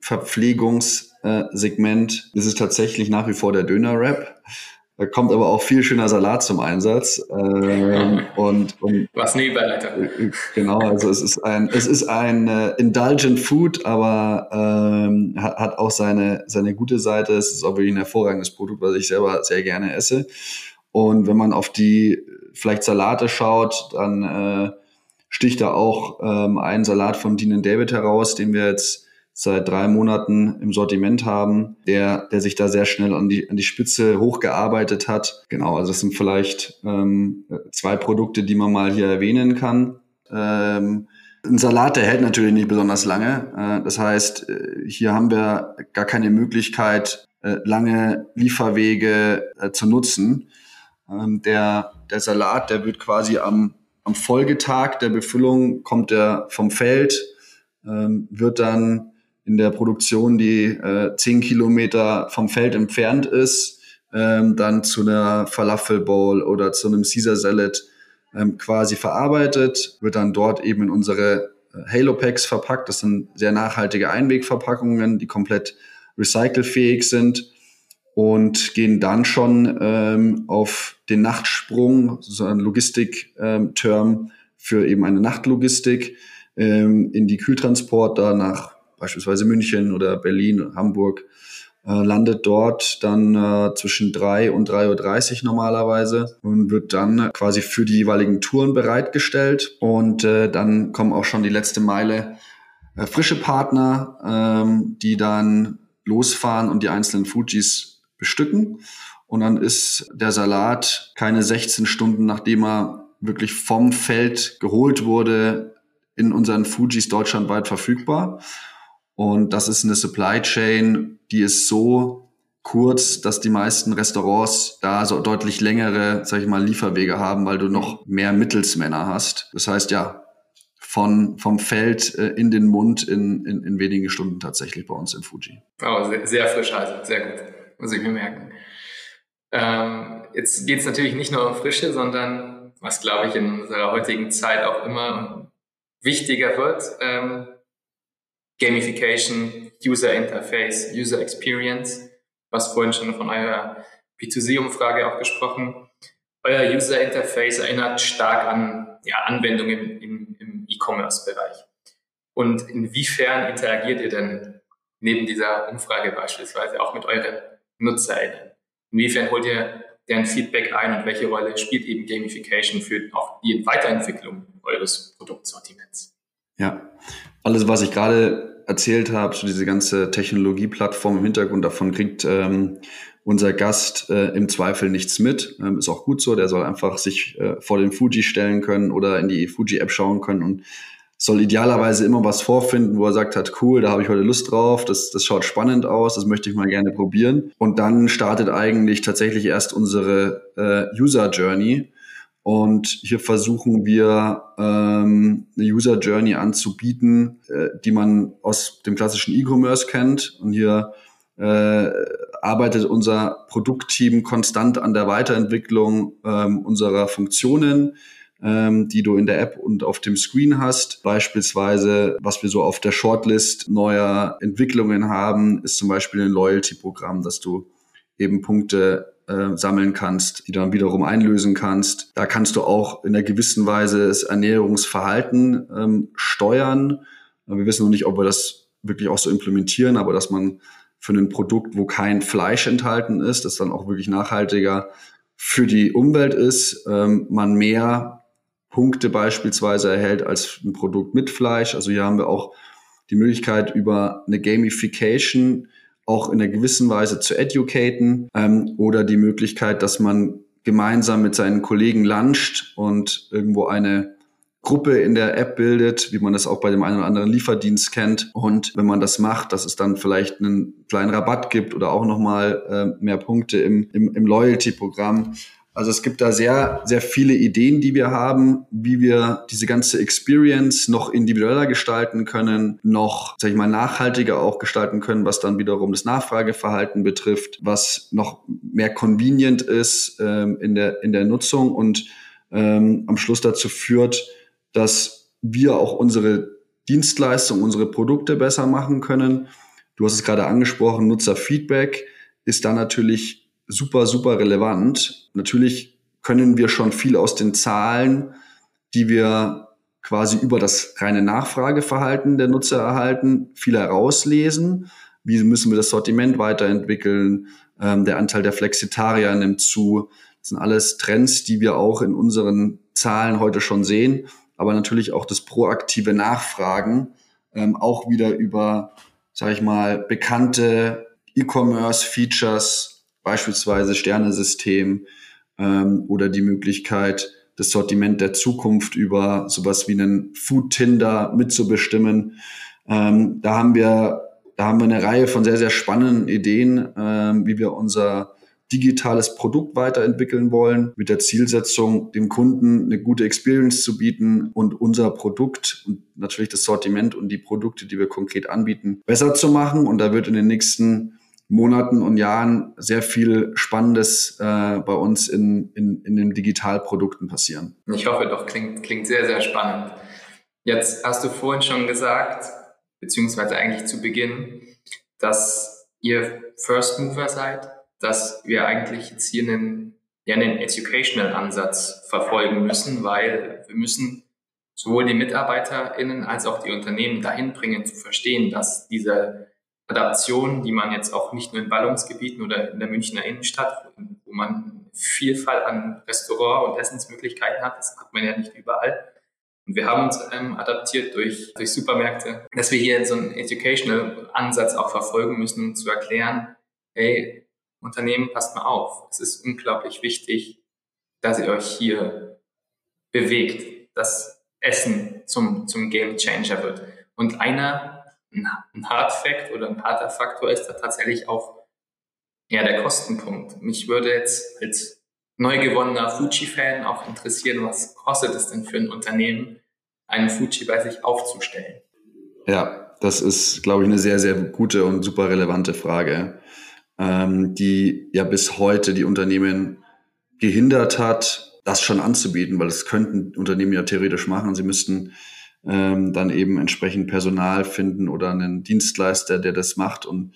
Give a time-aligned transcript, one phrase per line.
[0.02, 4.36] Zwischenverpflegungssegment ist es tatsächlich nach wie vor der Döner-Rap.
[5.00, 7.22] Da kommt aber auch viel schöner Salat zum Einsatz.
[7.30, 10.10] Ähm, und, und Was eine Überleitung.
[10.56, 15.78] Genau, also es ist ein, es ist ein äh, indulgent Food, aber ähm, hat, hat
[15.78, 17.34] auch seine, seine gute Seite.
[17.34, 20.26] Es ist auch wirklich ein hervorragendes Produkt, was ich selber sehr gerne esse.
[20.92, 22.18] Und wenn man auf die
[22.54, 24.72] vielleicht Salate schaut, dann äh,
[25.30, 29.07] sticht da auch ähm, ein Salat von Dean David heraus, den wir jetzt
[29.40, 33.56] seit drei Monaten im Sortiment haben, der, der sich da sehr schnell an die, an
[33.56, 35.46] die Spitze hochgearbeitet hat.
[35.48, 40.00] Genau, also das sind vielleicht ähm, zwei Produkte, die man mal hier erwähnen kann.
[40.32, 41.08] Ähm,
[41.46, 43.54] ein Salat, der hält natürlich nicht besonders lange.
[43.56, 49.86] Äh, das heißt, äh, hier haben wir gar keine Möglichkeit, äh, lange Lieferwege äh, zu
[49.86, 50.50] nutzen.
[51.08, 56.72] Ähm, der, der Salat, der wird quasi am, am Folgetag der Befüllung, kommt der vom
[56.72, 57.24] Feld,
[57.86, 59.12] ähm, wird dann
[59.48, 63.80] in der Produktion, die äh, zehn Kilometer vom Feld entfernt ist,
[64.14, 67.82] ähm, dann zu einer Falafel Bowl oder zu einem Caesar Salad
[68.36, 72.90] ähm, quasi verarbeitet, wird dann dort eben in unsere äh, Halo Packs verpackt.
[72.90, 75.76] Das sind sehr nachhaltige Einwegverpackungen, die komplett
[76.18, 77.50] recycelfähig sind
[78.16, 85.22] und gehen dann schon ähm, auf den Nachtsprung, so ein Logistik-Term ähm, für eben eine
[85.22, 86.18] Nachtlogistik
[86.58, 91.24] ähm, in die Kühltransporter nach beispielsweise München oder Berlin, Hamburg,
[91.86, 97.62] äh, landet dort dann äh, zwischen drei und 3.30 Uhr normalerweise und wird dann quasi
[97.62, 99.78] für die jeweiligen Touren bereitgestellt.
[99.80, 102.38] Und äh, dann kommen auch schon die letzte Meile
[102.98, 108.82] äh, frische Partner, ähm, die dann losfahren und die einzelnen Fujis bestücken.
[109.28, 115.76] Und dann ist der Salat keine 16 Stunden, nachdem er wirklich vom Feld geholt wurde,
[116.16, 118.42] in unseren Fujis deutschlandweit verfügbar.
[119.18, 122.30] Und das ist eine Supply Chain, die ist so
[122.62, 127.58] kurz, dass die meisten Restaurants da so deutlich längere, sag ich mal, Lieferwege haben, weil
[127.58, 129.50] du noch mehr Mittelsmänner hast.
[129.54, 130.24] Das heißt ja,
[130.78, 135.16] von, vom Feld äh, in den Mund in, in, in wenigen Stunden tatsächlich bei uns
[135.16, 135.64] in Fuji.
[135.84, 137.42] Oh, sehr, sehr frisch also, sehr gut.
[137.80, 138.52] Muss ich mir merken.
[139.52, 143.92] Ähm, jetzt geht es natürlich nicht nur um Frische, sondern was, glaube ich, in unserer
[143.92, 145.52] heutigen Zeit auch immer
[146.04, 147.48] wichtiger wird, ähm,
[148.60, 152.10] Gamification, User Interface, User Experience,
[152.50, 153.86] was vorhin schon von eurer
[154.20, 155.90] P2C-Umfrage auch gesprochen.
[156.44, 161.58] Euer User Interface erinnert stark an ja, Anwendungen im, im E-Commerce-Bereich.
[162.34, 164.62] Und inwiefern interagiert ihr denn
[165.00, 167.42] neben dieser Umfrage beispielsweise auch mit euren
[167.80, 168.52] NutzerInnen?
[168.92, 173.66] Inwiefern holt ihr deren Feedback ein und welche Rolle spielt eben Gamification für auch die
[173.66, 176.17] Weiterentwicklung eures Produktsortiments?
[176.58, 176.90] Ja,
[177.44, 182.80] alles, was ich gerade erzählt habe, so diese ganze Technologieplattform im Hintergrund, davon kriegt ähm,
[183.24, 185.58] unser Gast äh, im Zweifel nichts mit.
[185.60, 188.92] Ähm, ist auch gut so, der soll einfach sich äh, vor den Fuji stellen können
[188.92, 190.64] oder in die Fuji-App schauen können und
[191.18, 194.52] soll idealerweise immer was vorfinden, wo er sagt hat, cool, da habe ich heute Lust
[194.52, 197.52] drauf, das, das schaut spannend aus, das möchte ich mal gerne probieren.
[197.58, 201.92] Und dann startet eigentlich tatsächlich erst unsere äh, User Journey,
[202.48, 209.36] und hier versuchen wir ähm, eine User Journey anzubieten, äh, die man aus dem klassischen
[209.36, 210.38] E-Commerce kennt.
[210.40, 210.94] Und hier
[211.36, 211.90] äh,
[212.42, 217.98] arbeitet unser Produktteam konstant an der Weiterentwicklung ähm, unserer Funktionen,
[218.42, 221.04] ähm, die du in der App und auf dem Screen hast.
[221.04, 227.24] Beispielsweise, was wir so auf der Shortlist neuer Entwicklungen haben, ist zum Beispiel ein Loyalty-Programm,
[227.24, 227.68] dass du
[228.18, 232.12] eben Punkte äh, sammeln kannst, die dann wiederum einlösen kannst.
[232.16, 237.06] Da kannst du auch in einer gewissen Weise das Ernährungsverhalten ähm, steuern.
[237.46, 240.62] Wir wissen noch nicht, ob wir das wirklich auch so implementieren, aber dass man
[241.00, 244.90] für ein Produkt, wo kein Fleisch enthalten ist, das dann auch wirklich nachhaltiger
[245.36, 248.26] für die Umwelt ist, ähm, man mehr
[248.70, 251.76] Punkte beispielsweise erhält als ein Produkt mit Fleisch.
[251.76, 252.54] Also hier haben wir auch
[253.10, 255.68] die Möglichkeit über eine Gamification
[256.08, 261.36] auch in einer gewissen Weise zu educaten ähm, oder die Möglichkeit, dass man gemeinsam mit
[261.36, 264.16] seinen Kollegen luncht und irgendwo eine
[264.62, 267.94] Gruppe in der App bildet, wie man das auch bei dem einen oder anderen Lieferdienst
[267.94, 268.32] kennt.
[268.34, 272.06] Und wenn man das macht, dass es dann vielleicht einen kleinen Rabatt gibt oder auch
[272.06, 272.64] nochmal
[273.00, 275.36] äh, mehr Punkte im, im, im Loyalty-Programm.
[275.78, 280.00] Also es gibt da sehr, sehr viele Ideen, die wir haben, wie wir diese ganze
[280.00, 285.60] Experience noch individueller gestalten können, noch, sag ich mal, nachhaltiger auch gestalten können, was dann
[285.60, 291.76] wiederum das Nachfrageverhalten betrifft, was noch mehr convenient ist ähm, in, der, in der Nutzung
[291.76, 292.06] und
[292.52, 294.28] ähm, am Schluss dazu führt,
[294.74, 296.58] dass wir auch unsere
[296.90, 299.48] Dienstleistung, unsere Produkte besser machen können.
[299.96, 302.04] Du hast es gerade angesprochen, Nutzerfeedback
[302.46, 305.30] ist da natürlich super, super relevant.
[305.34, 308.34] Natürlich können wir schon viel aus den Zahlen,
[308.94, 309.70] die wir
[310.02, 314.90] quasi über das reine Nachfrageverhalten der Nutzer erhalten, viel herauslesen.
[315.24, 317.48] Wie müssen wir das Sortiment weiterentwickeln?
[317.80, 320.10] Ähm, der Anteil der Flexitarier nimmt zu.
[320.40, 324.28] Das sind alles Trends, die wir auch in unseren Zahlen heute schon sehen.
[324.56, 327.10] Aber natürlich auch das proaktive Nachfragen,
[327.54, 328.96] ähm, auch wieder über
[329.38, 332.97] sage ich mal, bekannte E-Commerce-Features,
[333.28, 335.06] beispielsweise Sternesystem
[335.58, 342.40] ähm, oder die Möglichkeit, das Sortiment der Zukunft über sowas wie einen Food Tinder mitzubestimmen.
[342.88, 344.22] Ähm, da haben wir
[344.56, 348.34] da haben wir eine Reihe von sehr sehr spannenden Ideen, ähm, wie wir unser
[348.72, 354.74] digitales Produkt weiterentwickeln wollen, mit der Zielsetzung, dem Kunden eine gute Experience zu bieten und
[354.80, 359.50] unser Produkt und natürlich das Sortiment und die Produkte, die wir konkret anbieten, besser zu
[359.50, 359.86] machen.
[359.86, 361.18] Und da wird in den nächsten
[361.50, 367.78] Monaten und Jahren sehr viel Spannendes äh, bei uns in, in, in den Digitalprodukten passieren.
[367.94, 369.94] Ich hoffe doch, klingt, klingt sehr, sehr spannend.
[370.64, 372.46] Jetzt hast du vorhin schon gesagt,
[373.00, 374.62] beziehungsweise eigentlich zu Beginn,
[375.20, 382.66] dass ihr First Mover seid dass wir eigentlich jetzt hier einen, ja, einen Educational-Ansatz verfolgen
[382.66, 384.24] müssen, weil wir müssen
[384.76, 389.47] sowohl die MitarbeiterInnen als auch die Unternehmen dahin bringen, zu verstehen, dass diese
[389.88, 393.90] Adaption, die man jetzt auch nicht nur in Ballungsgebieten oder in der Münchner Innenstadt,
[394.26, 399.14] wo man Vielfalt an Restaurant- und Essensmöglichkeiten hat, das hat man ja nicht überall.
[399.66, 404.76] Und wir haben uns ähm, adaptiert durch, durch Supermärkte, dass wir hier so einen Educational-Ansatz
[404.76, 406.56] auch verfolgen müssen, um zu erklären,
[406.96, 407.46] hey,
[407.82, 409.08] Unternehmen, passt mal auf.
[409.12, 410.64] Es ist unglaublich wichtig,
[411.22, 412.40] dass ihr euch hier
[413.12, 416.82] bewegt, dass Essen zum, zum Game Changer wird.
[417.16, 417.97] Und einer,
[418.46, 421.66] ein Hard Fact oder ein harter Faktor ist da tatsächlich auch
[422.50, 423.62] ja, der Kostenpunkt.
[423.62, 425.02] Mich würde jetzt als
[425.38, 429.60] neu gewonnener Fuji-Fan auch interessieren, was kostet es denn für ein Unternehmen,
[430.08, 431.82] einen Fuji bei sich aufzustellen?
[432.46, 436.40] Ja, das ist, glaube ich, eine sehr, sehr gute und super relevante Frage
[436.98, 439.84] ähm, die ja bis heute die Unternehmen
[440.40, 444.56] gehindert hat, das schon anzubieten, weil das könnten Unternehmen ja theoretisch machen.
[444.56, 445.14] Sie müssten
[445.68, 450.34] ähm, dann eben entsprechend Personal finden oder einen Dienstleister, der das macht und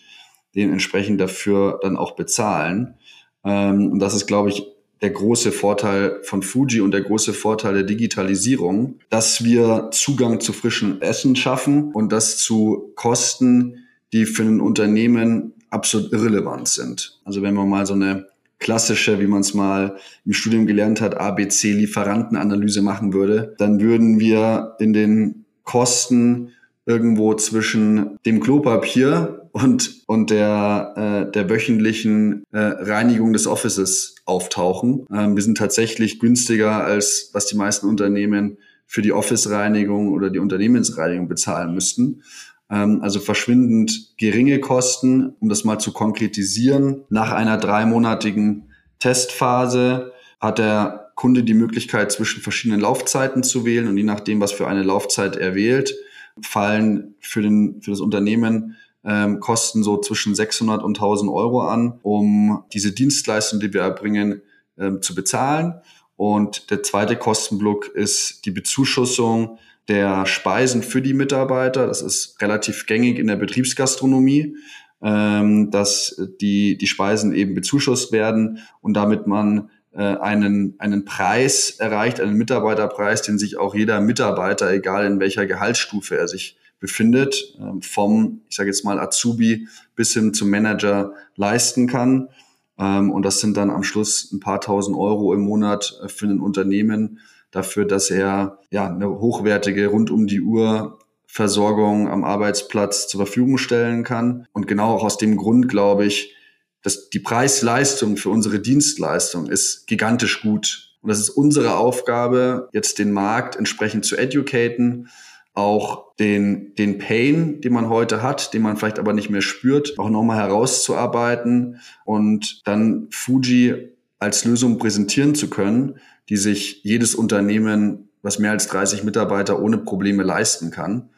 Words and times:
den 0.55 0.71
entsprechend 0.71 1.21
dafür 1.21 1.79
dann 1.81 1.97
auch 1.97 2.15
bezahlen. 2.15 2.95
Ähm, 3.43 3.91
und 3.91 3.99
das 3.99 4.13
ist, 4.13 4.27
glaube 4.27 4.49
ich, 4.49 4.63
der 5.01 5.09
große 5.09 5.51
Vorteil 5.51 6.19
von 6.23 6.43
Fuji 6.43 6.81
und 6.81 6.91
der 6.91 7.01
große 7.01 7.33
Vorteil 7.33 7.73
der 7.73 7.83
Digitalisierung, 7.83 8.99
dass 9.09 9.43
wir 9.43 9.89
Zugang 9.91 10.39
zu 10.39 10.53
frischem 10.53 11.01
Essen 11.01 11.35
schaffen 11.35 11.91
und 11.91 12.11
das 12.11 12.37
zu 12.37 12.91
Kosten, 12.95 13.87
die 14.13 14.25
für 14.25 14.43
ein 14.43 14.61
Unternehmen 14.61 15.53
absolut 15.71 16.11
irrelevant 16.13 16.67
sind. 16.67 17.19
Also 17.23 17.41
wenn 17.41 17.55
man 17.55 17.69
mal 17.69 17.85
so 17.85 17.93
eine 17.93 18.27
klassische, 18.61 19.19
wie 19.19 19.27
man 19.27 19.41
es 19.41 19.53
mal 19.53 19.97
im 20.25 20.31
Studium 20.31 20.65
gelernt 20.65 21.01
hat, 21.01 21.19
ABC-Lieferantenanalyse 21.19 22.81
machen 22.81 23.11
würde, 23.11 23.55
dann 23.57 23.81
würden 23.81 24.19
wir 24.19 24.75
in 24.79 24.93
den 24.93 25.45
Kosten 25.63 26.53
irgendwo 26.85 27.33
zwischen 27.33 28.17
dem 28.25 28.39
Klopapier 28.39 29.49
und, 29.51 30.03
und 30.07 30.29
der, 30.29 30.93
äh, 31.27 31.31
der 31.31 31.49
wöchentlichen 31.49 32.43
äh, 32.51 32.59
Reinigung 32.59 33.33
des 33.33 33.47
Offices 33.47 34.15
auftauchen. 34.25 35.05
Ähm, 35.13 35.35
wir 35.35 35.43
sind 35.43 35.57
tatsächlich 35.57 36.19
günstiger, 36.19 36.83
als 36.83 37.31
was 37.33 37.47
die 37.47 37.57
meisten 37.57 37.87
Unternehmen 37.87 38.57
für 38.85 39.01
die 39.01 39.13
Office-Reinigung 39.13 40.11
oder 40.11 40.29
die 40.29 40.39
Unternehmensreinigung 40.39 41.27
bezahlen 41.27 41.73
müssten. 41.73 42.23
Ähm, 42.71 43.01
also 43.03 43.19
verschwindend 43.19 44.13
geringe 44.17 44.59
Kosten, 44.59 45.35
um 45.39 45.49
das 45.49 45.63
mal 45.63 45.77
zu 45.77 45.91
konkretisieren. 45.91 47.03
Nach 47.09 47.31
einer 47.31 47.57
dreimonatigen 47.57 48.71
Testphase 48.99 50.13
hat 50.39 50.57
der 50.57 51.11
Kunde 51.15 51.43
die 51.43 51.53
Möglichkeit, 51.53 52.11
zwischen 52.11 52.41
verschiedenen 52.41 52.81
Laufzeiten 52.81 53.43
zu 53.43 53.65
wählen 53.65 53.87
und 53.87 53.97
je 53.97 54.03
nachdem, 54.03 54.39
was 54.39 54.53
für 54.53 54.67
eine 54.67 54.81
Laufzeit 54.81 55.35
er 55.35 55.53
wählt, 55.53 55.93
fallen 56.41 57.15
für, 57.19 57.41
den, 57.41 57.81
für 57.81 57.91
das 57.91 57.99
Unternehmen 57.99 58.77
ähm, 59.03 59.39
Kosten 59.39 59.83
so 59.83 59.97
zwischen 59.97 60.33
600 60.33 60.81
und 60.81 60.97
1000 60.97 61.29
Euro 61.31 61.61
an, 61.61 61.99
um 62.03 62.63
diese 62.73 62.91
Dienstleistung, 62.91 63.59
die 63.59 63.73
wir 63.73 63.81
erbringen, 63.81 64.41
ähm, 64.77 65.01
zu 65.01 65.13
bezahlen. 65.13 65.75
Und 66.15 66.69
der 66.69 66.83
zweite 66.83 67.15
Kostenblock 67.15 67.87
ist 67.89 68.45
die 68.45 68.51
Bezuschussung 68.51 69.57
der 69.87 70.25
Speisen 70.25 70.83
für 70.83 71.01
die 71.01 71.13
Mitarbeiter. 71.13 71.87
Das 71.87 72.01
ist 72.01 72.41
relativ 72.41 72.85
gängig 72.85 73.19
in 73.19 73.27
der 73.27 73.35
Betriebsgastronomie, 73.35 74.55
ähm, 75.01 75.71
dass 75.71 76.21
die, 76.39 76.77
die 76.77 76.87
Speisen 76.87 77.33
eben 77.33 77.55
bezuschusst 77.55 78.11
werden 78.11 78.59
und 78.81 78.93
damit 78.93 79.27
man 79.27 79.69
äh, 79.93 80.01
einen, 80.01 80.75
einen 80.77 81.05
Preis 81.05 81.71
erreicht, 81.71 82.21
einen 82.21 82.37
Mitarbeiterpreis, 82.37 83.23
den 83.23 83.37
sich 83.37 83.57
auch 83.57 83.75
jeder 83.75 83.99
Mitarbeiter, 83.99 84.71
egal 84.71 85.05
in 85.05 85.19
welcher 85.19 85.45
Gehaltsstufe 85.45 86.17
er 86.17 86.27
sich 86.27 86.57
befindet, 86.79 87.55
äh, 87.59 87.81
vom, 87.81 88.41
ich 88.49 88.55
sage 88.55 88.69
jetzt 88.69 88.85
mal, 88.85 88.99
Azubi 88.99 89.67
bis 89.95 90.13
hin 90.13 90.33
zum 90.33 90.49
Manager 90.49 91.13
leisten 91.35 91.87
kann. 91.87 92.29
Ähm, 92.77 93.11
und 93.11 93.23
das 93.23 93.39
sind 93.39 93.57
dann 93.57 93.69
am 93.69 93.83
Schluss 93.83 94.31
ein 94.31 94.39
paar 94.39 94.61
tausend 94.61 94.97
Euro 94.97 95.33
im 95.33 95.41
Monat 95.41 95.99
äh, 96.03 96.07
für 96.07 96.25
ein 96.25 96.39
Unternehmen, 96.39 97.19
dafür, 97.51 97.85
dass 97.85 98.09
er 98.09 98.59
ja 98.71 98.87
eine 98.87 99.09
hochwertige 99.09 99.87
rund 99.87 100.09
um 100.09 100.27
die 100.27 100.41
Uhr 100.41 100.97
Versorgung 101.27 102.09
am 102.09 102.25
Arbeitsplatz 102.25 103.07
zur 103.07 103.19
Verfügung 103.19 103.57
stellen 103.57 104.03
kann. 104.03 104.47
Und 104.51 104.67
genau 104.67 104.93
auch 104.93 105.03
aus 105.03 105.17
dem 105.17 105.37
Grund 105.37 105.69
glaube 105.69 106.05
ich, 106.05 106.35
dass 106.81 107.09
die 107.09 107.19
Preis-Leistung 107.19 108.17
für 108.17 108.29
unsere 108.29 108.59
Dienstleistung 108.59 109.47
ist 109.47 109.87
gigantisch 109.87 110.41
gut. 110.41 110.97
Und 111.01 111.09
das 111.09 111.19
ist 111.19 111.29
unsere 111.29 111.77
Aufgabe, 111.77 112.69
jetzt 112.73 112.99
den 112.99 113.11
Markt 113.11 113.55
entsprechend 113.55 114.03
zu 114.03 114.17
educaten, 114.17 115.07
auch 115.53 116.15
den, 116.15 116.75
den 116.75 116.97
Pain, 116.97 117.61
den 117.61 117.73
man 117.73 117.89
heute 117.89 118.21
hat, 118.21 118.53
den 118.53 118.61
man 118.61 118.77
vielleicht 118.77 118.99
aber 118.99 119.13
nicht 119.13 119.29
mehr 119.29 119.41
spürt, 119.41 119.99
auch 119.99 120.09
nochmal 120.09 120.37
herauszuarbeiten 120.37 121.79
und 122.05 122.61
dann 122.65 123.07
Fuji 123.11 123.95
als 124.19 124.45
Lösung 124.45 124.77
präsentieren 124.77 125.33
zu 125.33 125.49
können, 125.49 125.99
die 126.31 126.37
sich 126.37 126.81
jedes 126.85 127.13
Unternehmen, 127.13 128.09
was 128.21 128.39
mehr 128.39 128.51
als 128.51 128.67
30 128.67 129.03
Mitarbeiter 129.03 129.59
ohne 129.59 129.77
Probleme 129.77 130.23
leisten 130.23 130.71
kann. 130.71 131.09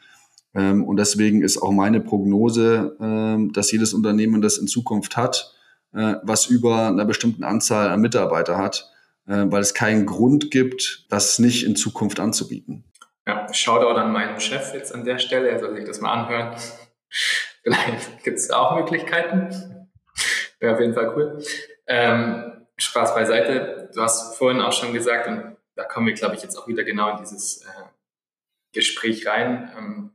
Ähm, 0.56 0.82
und 0.82 0.96
deswegen 0.96 1.40
ist 1.40 1.56
auch 1.56 1.70
meine 1.70 2.00
Prognose, 2.00 2.96
ähm, 3.00 3.52
dass 3.52 3.70
jedes 3.70 3.94
Unternehmen, 3.94 4.42
das 4.42 4.58
in 4.58 4.66
Zukunft 4.66 5.16
hat, 5.16 5.54
äh, 5.94 6.16
was 6.24 6.46
über 6.46 6.88
einer 6.88 7.04
bestimmten 7.04 7.44
Anzahl 7.44 7.90
an 7.90 8.00
Mitarbeiter 8.00 8.58
hat, 8.58 8.90
äh, 9.28 9.44
weil 9.46 9.60
es 9.60 9.72
keinen 9.72 10.04
Grund 10.04 10.50
gibt, 10.50 11.06
das 11.10 11.38
nicht 11.38 11.64
in 11.64 11.76
Zukunft 11.76 12.18
anzubieten. 12.18 12.82
Ja, 13.24 13.46
Shoutout 13.52 13.96
an 13.96 14.12
meinen 14.12 14.40
Chef 14.40 14.74
jetzt 14.74 14.92
an 14.92 15.04
der 15.04 15.18
Stelle, 15.18 15.48
er 15.48 15.60
soll 15.60 15.76
sich 15.76 15.84
das 15.84 16.00
mal 16.00 16.12
anhören. 16.12 16.56
Vielleicht 17.62 18.24
gibt 18.24 18.38
es 18.38 18.50
auch 18.50 18.74
Möglichkeiten. 18.74 19.86
Wäre 20.58 20.74
auf 20.74 20.80
jeden 20.80 20.94
Fall 20.94 21.12
cool. 21.14 21.38
Ähm, 21.86 22.53
Spaß 22.78 23.14
beiseite. 23.14 23.90
Du 23.94 24.00
hast 24.00 24.36
vorhin 24.36 24.60
auch 24.60 24.72
schon 24.72 24.92
gesagt, 24.92 25.26
und 25.28 25.56
da 25.76 25.84
kommen 25.84 26.06
wir, 26.06 26.14
glaube 26.14 26.34
ich, 26.34 26.42
jetzt 26.42 26.56
auch 26.56 26.68
wieder 26.68 26.84
genau 26.84 27.10
in 27.10 27.18
dieses 27.18 27.62
äh, 27.62 27.84
Gespräch 28.72 29.26
rein. 29.26 29.72
Ähm, 29.76 30.10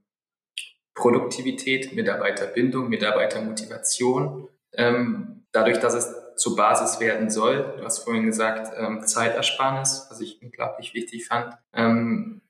Produktivität, 0.93 1.93
Mitarbeiterbindung, 1.93 2.89
Mitarbeitermotivation. 2.89 4.49
Ähm, 4.73 5.45
dadurch, 5.51 5.79
dass 5.79 5.93
es 5.93 6.13
zur 6.35 6.55
Basis 6.55 6.99
werden 6.99 7.29
soll, 7.29 7.75
du 7.77 7.83
hast 7.83 7.99
vorhin 7.99 8.25
gesagt, 8.25 8.73
ähm, 8.77 9.05
Zeitersparnis, 9.05 10.07
was 10.09 10.19
ich 10.19 10.41
unglaublich 10.41 10.93
wichtig 10.93 11.27
fand. 11.27 11.55
Ähm, 11.73 12.41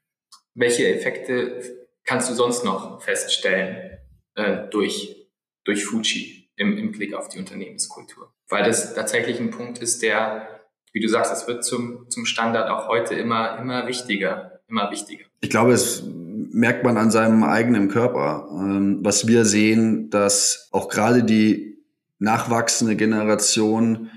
welche 0.56 0.88
Effekte 0.88 1.88
kannst 2.06 2.30
du 2.30 2.34
sonst 2.34 2.66
noch 2.66 3.02
feststellen? 3.02 4.00
äh, 4.40 4.70
durch, 4.70 5.28
durch 5.66 5.86
Fuji 5.86 6.39
im, 6.60 6.78
im 6.78 6.92
Blick 6.92 7.14
auf 7.14 7.30
die 7.30 7.40
Unternehmenskultur. 7.40 8.32
Weil 8.50 8.66
das 8.66 8.94
tatsächlich 8.94 9.40
ein 9.40 9.50
Punkt 9.50 9.80
ist, 9.80 10.04
der, 10.04 10.48
wie 10.92 11.00
du 11.00 11.08
sagst, 11.08 11.32
es 11.32 11.48
wird 11.48 11.64
zum, 11.64 12.10
zum 12.10 12.26
Standard 12.26 12.70
auch 12.70 12.88
heute 12.88 13.16
immer, 13.16 13.58
immer 13.58 13.88
wichtiger, 13.88 14.60
immer 14.68 14.92
wichtiger. 14.92 15.26
Ich 15.40 15.50
glaube, 15.50 15.72
es 15.72 16.04
merkt 16.06 16.84
man 16.84 16.98
an 16.98 17.12
seinem 17.12 17.44
eigenen 17.44 17.88
Körper. 17.88 18.50
Ähm, 18.52 19.00
was 19.02 19.26
wir 19.26 19.46
sehen, 19.46 20.10
dass 20.10 20.68
auch 20.72 20.90
gerade 20.90 21.24
die 21.24 21.78
nachwachsende 22.20 22.98
Generation 22.98 24.12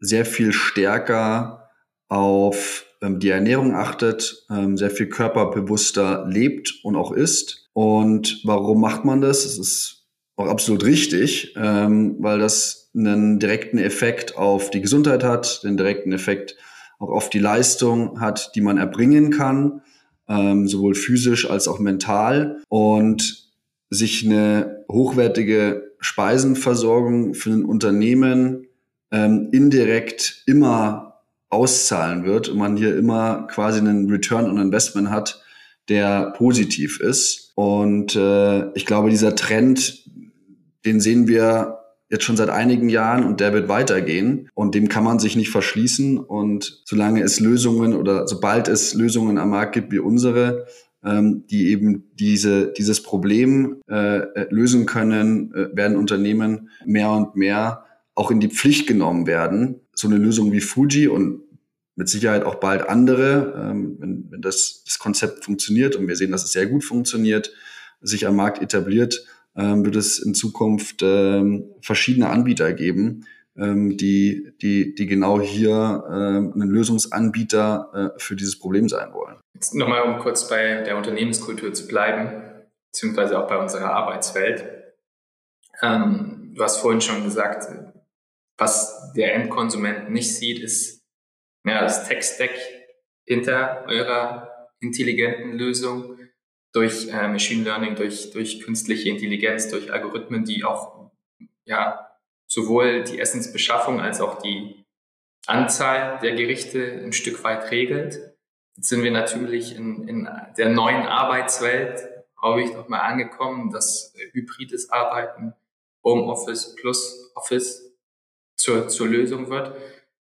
sehr 0.00 0.26
viel 0.26 0.52
stärker 0.52 1.70
auf 2.08 2.84
ähm, 3.00 3.20
die 3.20 3.30
Ernährung 3.30 3.74
achtet, 3.76 4.44
ähm, 4.50 4.76
sehr 4.76 4.90
viel 4.90 5.08
körperbewusster 5.08 6.26
lebt 6.26 6.80
und 6.82 6.96
auch 6.96 7.12
isst. 7.12 7.68
Und 7.72 8.40
warum 8.44 8.80
macht 8.80 9.04
man 9.04 9.20
das? 9.20 9.44
Es 9.44 9.58
ist 9.58 10.05
auch 10.36 10.48
absolut 10.48 10.84
richtig, 10.84 11.54
ähm, 11.56 12.16
weil 12.18 12.38
das 12.38 12.90
einen 12.94 13.38
direkten 13.38 13.78
Effekt 13.78 14.36
auf 14.36 14.70
die 14.70 14.80
Gesundheit 14.80 15.24
hat, 15.24 15.62
den 15.64 15.76
direkten 15.76 16.12
Effekt 16.12 16.56
auch 16.98 17.10
auf 17.10 17.30
die 17.30 17.38
Leistung 17.38 18.20
hat, 18.20 18.52
die 18.54 18.60
man 18.60 18.78
erbringen 18.78 19.30
kann, 19.30 19.82
ähm, 20.28 20.66
sowohl 20.68 20.94
physisch 20.94 21.48
als 21.48 21.68
auch 21.68 21.78
mental. 21.78 22.62
Und 22.68 23.46
sich 23.90 24.24
eine 24.24 24.84
hochwertige 24.90 25.92
Speisenversorgung 26.00 27.34
für 27.34 27.50
ein 27.50 27.64
Unternehmen 27.64 28.66
ähm, 29.10 29.48
indirekt 29.52 30.42
immer 30.46 31.22
auszahlen 31.48 32.24
wird 32.24 32.48
und 32.48 32.58
man 32.58 32.76
hier 32.76 32.96
immer 32.96 33.46
quasi 33.46 33.78
einen 33.78 34.10
Return 34.10 34.46
on 34.46 34.58
Investment 34.58 35.10
hat, 35.10 35.42
der 35.88 36.32
positiv 36.36 37.00
ist. 37.00 37.52
Und 37.54 38.16
äh, 38.16 38.72
ich 38.72 38.84
glaube, 38.84 39.10
dieser 39.10 39.36
Trend, 39.36 40.04
den 40.86 41.00
sehen 41.00 41.28
wir 41.28 41.78
jetzt 42.08 42.24
schon 42.24 42.36
seit 42.36 42.50
einigen 42.50 42.88
Jahren 42.88 43.24
und 43.24 43.40
der 43.40 43.52
wird 43.52 43.68
weitergehen 43.68 44.48
und 44.54 44.74
dem 44.74 44.88
kann 44.88 45.04
man 45.04 45.18
sich 45.18 45.34
nicht 45.36 45.50
verschließen 45.50 46.18
und 46.18 46.82
solange 46.84 47.22
es 47.22 47.40
Lösungen 47.40 47.94
oder 47.94 48.28
sobald 48.28 48.68
es 48.68 48.94
Lösungen 48.94 49.38
am 49.38 49.50
Markt 49.50 49.74
gibt 49.74 49.90
wie 49.90 49.98
unsere, 49.98 50.66
ähm, 51.04 51.44
die 51.50 51.70
eben 51.70 52.10
diese, 52.14 52.72
dieses 52.72 53.02
Problem 53.02 53.80
äh, 53.90 54.18
äh 54.18 54.46
lösen 54.50 54.86
können, 54.86 55.52
äh, 55.52 55.76
werden 55.76 55.96
Unternehmen 55.96 56.70
mehr 56.84 57.10
und 57.10 57.34
mehr 57.34 57.84
auch 58.14 58.30
in 58.30 58.40
die 58.40 58.48
Pflicht 58.48 58.86
genommen 58.86 59.26
werden. 59.26 59.80
So 59.92 60.06
eine 60.06 60.16
Lösung 60.16 60.52
wie 60.52 60.60
Fuji 60.60 61.08
und 61.08 61.40
mit 61.96 62.08
Sicherheit 62.08 62.44
auch 62.44 62.56
bald 62.56 62.88
andere, 62.88 63.70
ähm, 63.70 63.96
wenn, 63.98 64.26
wenn 64.30 64.42
das, 64.42 64.84
das 64.84 64.98
Konzept 64.98 65.44
funktioniert 65.44 65.96
und 65.96 66.06
wir 66.06 66.16
sehen, 66.16 66.30
dass 66.30 66.44
es 66.44 66.52
sehr 66.52 66.66
gut 66.66 66.84
funktioniert, 66.84 67.52
sich 68.00 68.26
am 68.26 68.36
Markt 68.36 68.62
etabliert, 68.62 69.26
ähm, 69.56 69.84
wird 69.84 69.96
es 69.96 70.18
in 70.18 70.34
Zukunft 70.34 71.02
ähm, 71.02 71.64
verschiedene 71.80 72.28
Anbieter 72.28 72.72
geben, 72.72 73.26
ähm, 73.56 73.96
die, 73.96 74.52
die, 74.60 74.94
die 74.94 75.06
genau 75.06 75.40
hier 75.40 76.04
ähm, 76.08 76.52
einen 76.54 76.70
Lösungsanbieter 76.70 78.12
äh, 78.16 78.20
für 78.20 78.36
dieses 78.36 78.58
Problem 78.58 78.88
sein 78.88 79.12
wollen. 79.12 79.36
Jetzt 79.54 79.74
nochmal, 79.74 80.02
um 80.02 80.18
kurz 80.18 80.48
bei 80.48 80.82
der 80.82 80.96
Unternehmenskultur 80.96 81.72
zu 81.72 81.86
bleiben, 81.88 82.42
beziehungsweise 82.92 83.38
auch 83.38 83.48
bei 83.48 83.56
unserer 83.56 83.92
Arbeitswelt. 83.92 84.64
Ähm, 85.82 86.52
du 86.54 86.62
hast 86.62 86.78
vorhin 86.78 87.00
schon 87.00 87.24
gesagt, 87.24 87.68
was 88.58 89.12
der 89.14 89.34
Endkonsument 89.34 90.10
nicht 90.10 90.34
sieht, 90.34 90.60
ist 90.60 91.02
ja, 91.66 91.82
das 91.82 92.06
Tech-Stack 92.08 92.52
hinter 93.24 93.84
eurer 93.88 94.68
intelligenten 94.80 95.52
Lösung 95.52 96.15
durch 96.76 97.08
äh, 97.08 97.26
Machine 97.28 97.64
Learning, 97.64 97.94
durch, 97.94 98.32
durch 98.32 98.60
künstliche 98.60 99.08
Intelligenz, 99.08 99.68
durch 99.68 99.90
Algorithmen, 99.90 100.44
die 100.44 100.62
auch 100.62 101.10
ja, 101.64 102.10
sowohl 102.46 103.02
die 103.02 103.18
Essensbeschaffung 103.18 103.98
als 103.98 104.20
auch 104.20 104.42
die 104.42 104.84
Anzahl 105.46 106.18
der 106.20 106.34
Gerichte 106.34 107.00
ein 107.02 107.14
Stück 107.14 107.42
weit 107.44 107.70
regelt. 107.70 108.36
Jetzt 108.76 108.88
sind 108.90 109.02
wir 109.02 109.10
natürlich 109.10 109.74
in, 109.74 110.06
in 110.06 110.28
der 110.58 110.68
neuen 110.68 111.06
Arbeitswelt, 111.06 112.06
habe 112.36 112.62
ich 112.62 112.74
noch 112.74 112.88
mal 112.88 113.00
angekommen, 113.00 113.70
dass 113.70 114.14
hybrides 114.32 114.90
Arbeiten, 114.90 115.54
Homeoffice 116.04 116.74
plus 116.76 117.32
Office 117.34 117.90
zur, 118.54 118.88
zur 118.88 119.08
Lösung 119.08 119.48
wird. 119.48 119.74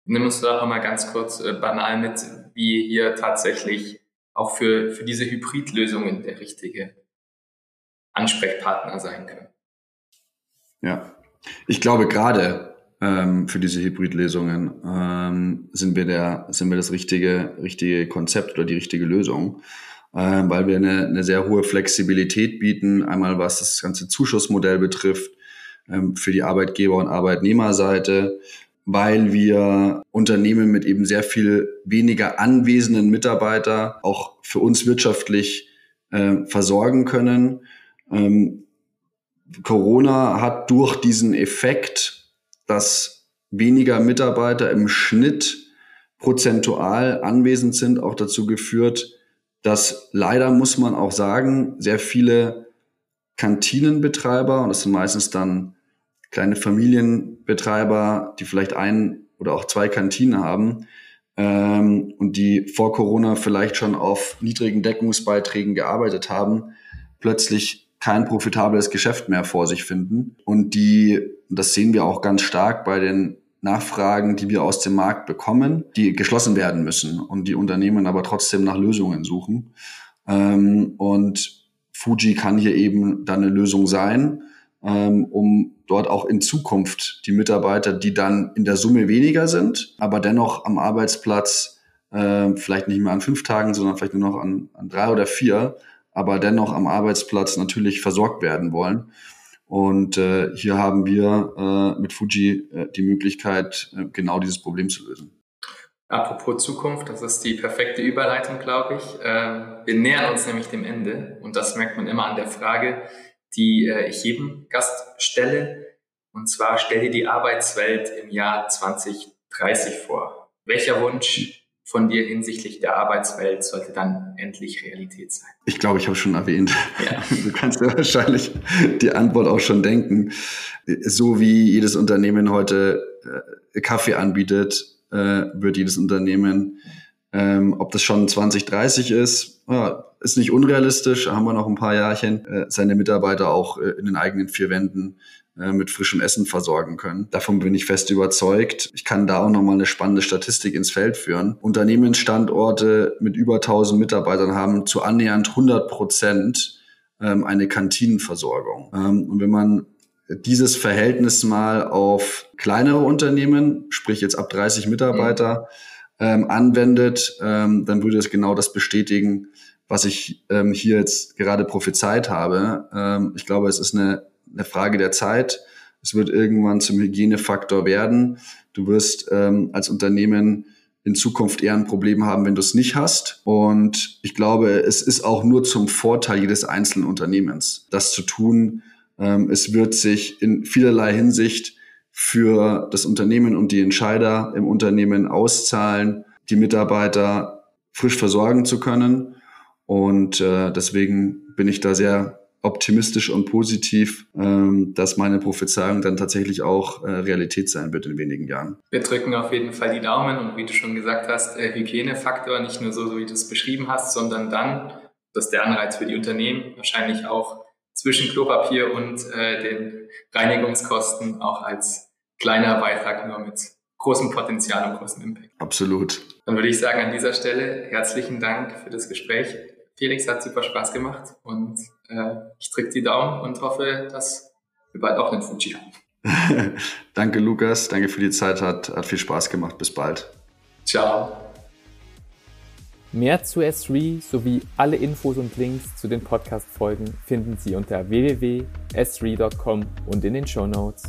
Nimm 0.06 0.24
uns 0.24 0.42
da 0.42 0.62
auch 0.62 0.66
mal 0.66 0.80
ganz 0.80 1.14
kurz 1.14 1.42
äh, 1.42 1.54
banal 1.54 2.00
mit, 2.00 2.20
wie 2.56 2.88
hier 2.88 3.16
tatsächlich 3.16 3.99
auch 4.40 4.56
für, 4.56 4.92
für 4.92 5.04
diese 5.04 5.26
Hybridlösungen 5.30 6.24
der 6.24 6.40
richtige 6.40 6.96
Ansprechpartner 8.14 9.00
sein 9.00 9.28
können. 9.28 9.48
Ja, 10.82 11.14
ich 11.68 11.82
glaube 11.82 12.08
gerade 12.08 12.76
ähm, 13.02 13.50
für 13.50 13.60
diese 13.60 13.82
Hybridlösungen 13.82 14.72
ähm, 14.86 15.70
sind 15.74 15.96
wir 15.96 16.06
der 16.06 16.48
sind 16.50 16.70
wir 16.70 16.78
das 16.78 16.92
richtige 16.92 17.56
richtige 17.62 18.08
Konzept 18.08 18.54
oder 18.54 18.66
die 18.66 18.76
richtige 18.76 19.06
Lösung, 19.06 19.62
ähm, 20.16 20.50
weil 20.50 20.68
wir 20.68 20.78
eine, 20.78 21.08
eine 21.08 21.24
sehr 21.24 21.48
hohe 21.48 21.64
Flexibilität 21.64 22.60
bieten. 22.60 23.04
Einmal 23.04 23.38
was 23.38 23.60
das 23.60 23.82
ganze 23.82 24.08
Zuschussmodell 24.08 24.80
betrifft 24.80 25.32
ähm, 25.90 26.16
für 26.16 26.32
die 26.32 26.44
Arbeitgeber 26.44 26.96
und 26.96 27.08
Arbeitnehmerseite, 27.08 28.40
weil 28.92 29.34
wir 29.34 30.02
Unternehmen 30.10 30.72
mit 30.72 30.84
eben 30.84 31.06
sehr 31.06 31.22
viel 31.22 31.70
weniger 31.86 32.40
anwesenden 32.40 33.12
Mitarbeiter 33.12 34.00
auch 34.02 34.38
für 34.42 34.58
uns 34.58 34.88
wirtschaftlich 34.88 35.70
äh, 36.10 36.38
versorgen 36.48 37.06
können. 37.06 37.68
Ähm, 38.12 38.64
Corona 39.62 40.42
hat 40.42 40.72
durch 40.72 40.96
diesen 40.96 41.36
Effekt, 41.36 42.32
dass 42.66 43.28
weniger 43.52 44.00
Mitarbeiter 44.00 44.72
im 44.72 44.88
Schnitt 44.88 45.56
prozentual 46.18 47.22
anwesend 47.24 47.76
sind, 47.76 48.02
auch 48.02 48.16
dazu 48.16 48.48
geführt, 48.48 49.20
dass 49.62 50.10
leider 50.14 50.50
muss 50.50 50.80
man 50.80 50.96
auch 50.96 51.12
sagen, 51.12 51.76
sehr 51.78 52.00
viele 52.00 52.66
Kantinenbetreiber, 53.38 54.64
und 54.64 54.70
das 54.70 54.82
sind 54.82 54.94
meistens 54.94 55.30
dann 55.30 55.76
kleine 56.32 56.56
Familienbetreiber, 56.56 58.36
die 58.40 58.46
vielleicht 58.46 58.76
ein 58.76 59.22
oder 59.40 59.54
auch 59.54 59.66
zwei 59.66 59.88
Kantinen 59.88 60.40
haben 60.40 60.88
ähm, 61.38 62.14
und 62.18 62.38
die 62.38 62.68
vor 62.68 62.94
Corona 62.94 63.36
vielleicht 63.36 63.78
schon 63.78 63.96
auf 63.96 64.38
niedrigen 64.42 64.84
Deckungsbeiträgen 64.84 65.76
gearbeitet 65.76 66.30
haben, 66.30 66.74
plötzlich 67.20 67.90
kein 68.00 68.26
profitables 68.26 68.90
Geschäft 68.92 69.30
mehr 69.30 69.44
vor 69.44 69.68
sich 69.68 69.84
finden. 69.84 70.36
Und 70.46 70.74
die, 70.74 71.22
das 71.50 71.74
sehen 71.74 71.94
wir 71.94 72.06
auch 72.06 72.22
ganz 72.22 72.42
stark 72.42 72.86
bei 72.86 73.00
den 73.00 73.38
Nachfragen, 73.62 74.38
die 74.38 74.50
wir 74.50 74.64
aus 74.64 74.80
dem 74.80 74.94
Markt 74.94 75.26
bekommen, 75.26 75.84
die 75.98 76.14
geschlossen 76.14 76.56
werden 76.56 76.84
müssen 76.84 77.20
und 77.20 77.48
die 77.48 77.56
Unternehmen 77.56 78.08
aber 78.08 78.24
trotzdem 78.24 78.64
nach 78.64 78.78
Lösungen 78.78 79.26
suchen. 79.26 79.74
Ähm, 80.28 80.94
und 80.98 81.66
Fuji 81.92 82.36
kann 82.36 82.58
hier 82.58 82.76
eben 82.76 83.26
dann 83.26 83.44
eine 83.44 83.52
Lösung 83.52 83.86
sein, 83.86 84.44
ähm, 84.82 85.26
um 85.26 85.76
dort 85.90 86.08
auch 86.08 86.26
in 86.26 86.42
Zukunft 86.42 87.26
die 87.26 87.32
Mitarbeiter, 87.32 87.94
die 87.94 88.14
dann 88.14 88.52
in 88.56 88.64
der 88.64 88.78
Summe 88.78 89.08
weniger 89.08 89.48
sind, 89.48 89.96
aber 89.98 90.20
dennoch 90.20 90.66
am 90.66 90.78
Arbeitsplatz 90.78 91.80
äh, 92.12 92.56
vielleicht 92.56 92.88
nicht 92.88 93.02
mehr 93.02 93.14
an 93.14 93.22
fünf 93.22 93.44
Tagen, 93.44 93.74
sondern 93.74 93.98
vielleicht 93.98 94.14
nur 94.14 94.30
noch 94.30 94.38
an, 94.38 94.70
an 94.74 94.90
drei 94.90 95.10
oder 95.10 95.26
vier, 95.26 95.78
aber 96.12 96.40
dennoch 96.40 96.74
am 96.74 96.88
Arbeitsplatz 96.88 97.58
natürlich 97.58 98.02
versorgt 98.02 98.42
werden 98.42 98.72
wollen. 98.72 99.12
Und 99.66 100.18
äh, 100.18 100.56
hier 100.56 100.78
haben 100.78 101.06
wir 101.06 101.54
äh, 101.58 102.02
mit 102.02 102.12
Fuji 102.14 102.70
äh, 102.72 102.88
die 102.96 103.04
Möglichkeit, 103.04 103.92
äh, 103.96 104.06
genau 104.12 104.40
dieses 104.40 104.62
Problem 104.62 104.90
zu 104.90 105.08
lösen. 105.08 105.32
Apropos 106.08 106.64
Zukunft, 106.64 107.08
das 107.08 107.22
ist 107.22 107.42
die 107.42 107.54
perfekte 107.54 108.02
Überleitung, 108.02 108.58
glaube 108.58 108.96
ich. 108.96 109.22
Äh, 109.22 109.86
wir 109.86 109.94
nähern 109.94 110.32
uns 110.32 110.48
nämlich 110.48 110.68
dem 110.68 110.84
Ende 110.84 111.38
und 111.44 111.56
das 111.56 111.76
merkt 111.76 111.98
man 111.98 112.08
immer 112.08 112.26
an 112.26 112.36
der 112.36 112.48
Frage, 112.48 113.04
die 113.56 113.88
äh, 113.88 114.10
ich 114.10 114.24
jedem 114.24 114.66
Gast 114.70 115.06
stelle. 115.20 115.79
Und 116.40 116.48
zwar 116.48 116.78
stell 116.78 117.02
dir 117.02 117.12
die 117.12 117.28
Arbeitswelt 117.28 118.10
im 118.24 118.30
Jahr 118.30 118.70
2030 118.70 119.94
vor. 120.08 120.50
Welcher 120.66 121.02
Wunsch 121.02 121.66
von 121.84 122.08
dir 122.08 122.26
hinsichtlich 122.26 122.80
der 122.80 122.96
Arbeitswelt 122.96 123.66
sollte 123.66 123.92
dann 123.92 124.36
endlich 124.38 124.86
Realität 124.86 125.34
sein? 125.34 125.50
Ich 125.66 125.80
glaube, 125.80 126.00
ich 126.00 126.08
habe 126.08 126.16
schon 126.16 126.36
erwähnt. 126.36 126.74
Ja. 127.04 127.22
Du 127.44 127.52
kannst 127.52 127.82
ja 127.82 127.94
wahrscheinlich 127.94 128.52
die 129.02 129.12
Antwort 129.12 129.48
auch 129.48 129.60
schon 129.60 129.84
denken. 129.84 130.32
So 131.02 131.42
wie 131.42 131.72
jedes 131.72 131.98
Unternehmen 131.98 132.50
heute 132.52 133.04
äh, 133.76 133.82
Kaffee 133.82 134.14
anbietet, 134.14 134.86
äh, 135.12 135.44
wird 135.54 135.76
jedes 135.76 135.98
Unternehmen, 135.98 136.80
ähm, 137.34 137.76
ob 137.78 137.92
das 137.92 138.02
schon 138.02 138.30
2030 138.30 139.12
ist, 139.12 139.62
ist 140.22 140.38
nicht 140.38 140.52
unrealistisch, 140.52 141.28
haben 141.28 141.44
wir 141.44 141.54
noch 141.54 141.68
ein 141.68 141.76
paar 141.76 141.96
Jahrchen, 141.96 142.46
äh, 142.46 142.66
seine 142.70 142.96
Mitarbeiter 142.96 143.50
auch 143.50 143.78
in 143.78 144.06
den 144.06 144.16
eigenen 144.16 144.48
vier 144.48 144.70
Wänden 144.70 145.18
mit 145.60 145.92
frischem 145.92 146.22
Essen 146.22 146.46
versorgen 146.46 146.98
können. 146.98 147.28
Davon 147.32 147.60
bin 147.60 147.76
ich 147.76 147.86
fest 147.86 148.10
überzeugt. 148.10 148.90
Ich 148.94 149.04
kann 149.04 149.28
da 149.28 149.44
auch 149.44 149.50
nochmal 149.50 149.76
eine 149.76 149.86
spannende 149.86 150.22
Statistik 150.22 150.74
ins 150.74 150.92
Feld 150.92 151.18
führen. 151.18 151.58
Unternehmensstandorte 151.60 153.18
mit 153.20 153.36
über 153.36 153.56
1000 153.56 154.00
Mitarbeitern 154.00 154.56
haben 154.56 154.86
zu 154.86 155.02
annähernd 155.02 155.50
100 155.50 155.90
Prozent 155.90 156.80
ähm, 157.22 157.44
eine 157.44 157.68
Kantinenversorgung. 157.68 158.92
Ähm, 158.94 159.30
und 159.30 159.40
wenn 159.42 159.50
man 159.50 159.86
dieses 160.30 160.76
Verhältnis 160.76 161.44
mal 161.44 161.88
auf 161.88 162.46
kleinere 162.58 163.00
Unternehmen, 163.00 163.88
sprich 163.90 164.22
jetzt 164.22 164.36
ab 164.36 164.50
30 164.50 164.88
Mitarbeiter, 164.88 165.68
ähm, 166.20 166.50
anwendet, 166.50 167.38
dann 167.40 168.04
würde 168.04 168.18
es 168.18 168.30
genau 168.30 168.54
das 168.54 168.74
bestätigen, 168.74 169.48
was 169.90 170.06
ich 170.06 170.46
ähm, 170.50 170.72
hier 170.72 170.98
jetzt 170.98 171.36
gerade 171.36 171.66
prophezeit 171.66 172.30
habe. 172.30 172.88
Ähm, 172.94 173.34
ich 173.36 173.46
glaube, 173.46 173.68
es 173.68 173.80
ist 173.80 173.96
eine, 173.96 174.24
eine 174.54 174.66
Frage 174.66 174.98
der 174.98 175.12
Zeit. 175.12 175.62
Es 176.02 176.14
wird 176.16 176.30
irgendwann 176.30 176.82
zum 176.82 177.00
Hygienefaktor 177.00 177.86
werden. 177.86 178.40
Du 178.74 178.88
wirst 178.88 179.30
ähm, 179.32 179.70
als 179.74 179.90
Unternehmen 179.90 180.66
in 181.04 181.16
Zukunft 181.16 181.64
eher 181.64 181.74
ein 181.74 181.86
Problem 181.86 182.26
haben, 182.26 182.46
wenn 182.46 182.56
du 182.56 182.60
es 182.60 182.74
nicht 182.74 182.96
hast. 182.96 183.42
Und 183.44 184.20
ich 184.22 184.36
glaube, 184.36 184.70
es 184.70 185.02
ist 185.02 185.24
auch 185.24 185.44
nur 185.44 185.64
zum 185.64 185.88
Vorteil 185.88 186.40
jedes 186.42 186.64
einzelnen 186.64 187.08
Unternehmens, 187.08 187.88
das 187.90 188.12
zu 188.12 188.22
tun. 188.22 188.84
Ähm, 189.18 189.50
es 189.50 189.74
wird 189.74 189.94
sich 189.94 190.42
in 190.42 190.66
vielerlei 190.66 191.14
Hinsicht 191.14 191.76
für 192.12 192.88
das 192.92 193.06
Unternehmen 193.06 193.56
und 193.56 193.72
die 193.72 193.82
Entscheider 193.82 194.54
im 194.56 194.68
Unternehmen 194.68 195.28
auszahlen, 195.28 196.26
die 196.50 196.58
Mitarbeiter 196.58 197.64
frisch 197.92 198.18
versorgen 198.18 198.66
zu 198.66 198.80
können. 198.80 199.36
Und 199.86 200.42
äh, 200.42 200.72
deswegen 200.72 201.56
bin 201.56 201.68
ich 201.68 201.80
da 201.80 201.96
sehr 201.96 202.40
optimistisch 202.62 203.30
und 203.30 203.46
positiv, 203.46 204.26
ähm, 204.36 204.94
dass 204.94 205.18
meine 205.18 205.40
Prophezeiung 205.40 206.02
dann 206.02 206.18
tatsächlich 206.18 206.62
auch 206.62 207.04
äh, 207.04 207.12
Realität 207.12 207.70
sein 207.70 207.94
wird 207.94 208.06
in 208.06 208.18
wenigen 208.18 208.48
Jahren. 208.48 208.78
Wir 208.92 209.02
drücken 209.02 209.34
auf 209.34 209.54
jeden 209.54 209.74
Fall 209.74 209.94
die 209.94 210.02
Daumen 210.02 210.38
und 210.38 210.58
wie 210.58 210.66
du 210.66 210.74
schon 210.74 210.96
gesagt 210.96 211.30
hast, 211.30 211.58
äh, 211.58 211.74
Hygienefaktor 211.74 212.60
nicht 212.60 212.82
nur 212.82 212.92
so, 212.92 213.08
so 213.08 213.18
wie 213.18 213.26
du 213.26 213.34
es 213.34 213.48
beschrieben 213.48 213.88
hast, 213.88 214.14
sondern 214.14 214.50
dann, 214.50 214.92
das 215.34 215.46
ist 215.46 215.52
der 215.52 215.66
Anreiz 215.66 215.96
für 215.96 216.06
die 216.06 216.16
Unternehmen, 216.16 216.76
wahrscheinlich 216.76 217.26
auch 217.26 217.66
zwischen 217.94 218.30
Klopapier 218.30 218.94
und 218.94 219.22
äh, 219.34 219.62
den 219.62 220.10
Reinigungskosten 220.34 221.42
auch 221.42 221.62
als 221.62 222.10
kleiner 222.40 222.80
Beitrag 222.80 223.28
nur 223.28 223.40
mit 223.40 223.60
großem 223.98 224.32
Potenzial 224.32 224.92
und 224.92 224.98
großem 224.98 225.24
Impact. 225.24 225.50
Absolut. 225.60 226.22
Dann 226.46 226.56
würde 226.56 226.70
ich 226.70 226.80
sagen, 226.80 227.02
an 227.02 227.12
dieser 227.12 227.34
Stelle 227.34 227.88
herzlichen 227.90 228.40
Dank 228.40 228.80
für 228.80 228.90
das 228.90 229.10
Gespräch. 229.10 229.56
Felix 229.98 230.28
hat 230.28 230.42
super 230.42 230.64
Spaß 230.64 230.94
gemacht 230.94 231.36
und 231.44 231.78
ich 232.58 232.72
drücke 232.72 232.90
die 232.90 233.04
Daumen 233.04 233.42
und 233.42 233.62
hoffe, 233.62 234.08
dass 234.12 234.52
wir 234.92 235.02
bald 235.02 235.18
auch 235.18 235.32
einen 235.32 235.42
Fuji 235.42 235.74
haben. 235.74 235.92
danke, 237.14 237.40
Lukas. 237.40 237.88
Danke 237.88 238.10
für 238.10 238.20
die 238.20 238.30
Zeit. 238.30 238.62
Hat, 238.62 238.90
hat 238.90 239.06
viel 239.06 239.18
Spaß 239.18 239.50
gemacht. 239.50 239.78
Bis 239.78 239.94
bald. 239.94 240.30
Ciao. 240.86 241.38
Mehr 243.12 243.44
zu 243.44 243.62
S3 243.62 244.22
sowie 244.22 244.62
alle 244.78 244.96
Infos 244.96 245.38
und 245.38 245.58
Links 245.58 245.96
zu 245.96 246.08
den 246.08 246.22
Podcast-Folgen 246.22 247.12
finden 247.26 247.58
Sie 247.58 247.76
unter 247.76 248.08
www.s3.com 248.08 249.86
und 250.06 250.24
in 250.26 250.34
den 250.36 250.46
Show 250.46 250.68
Notes. 250.68 251.04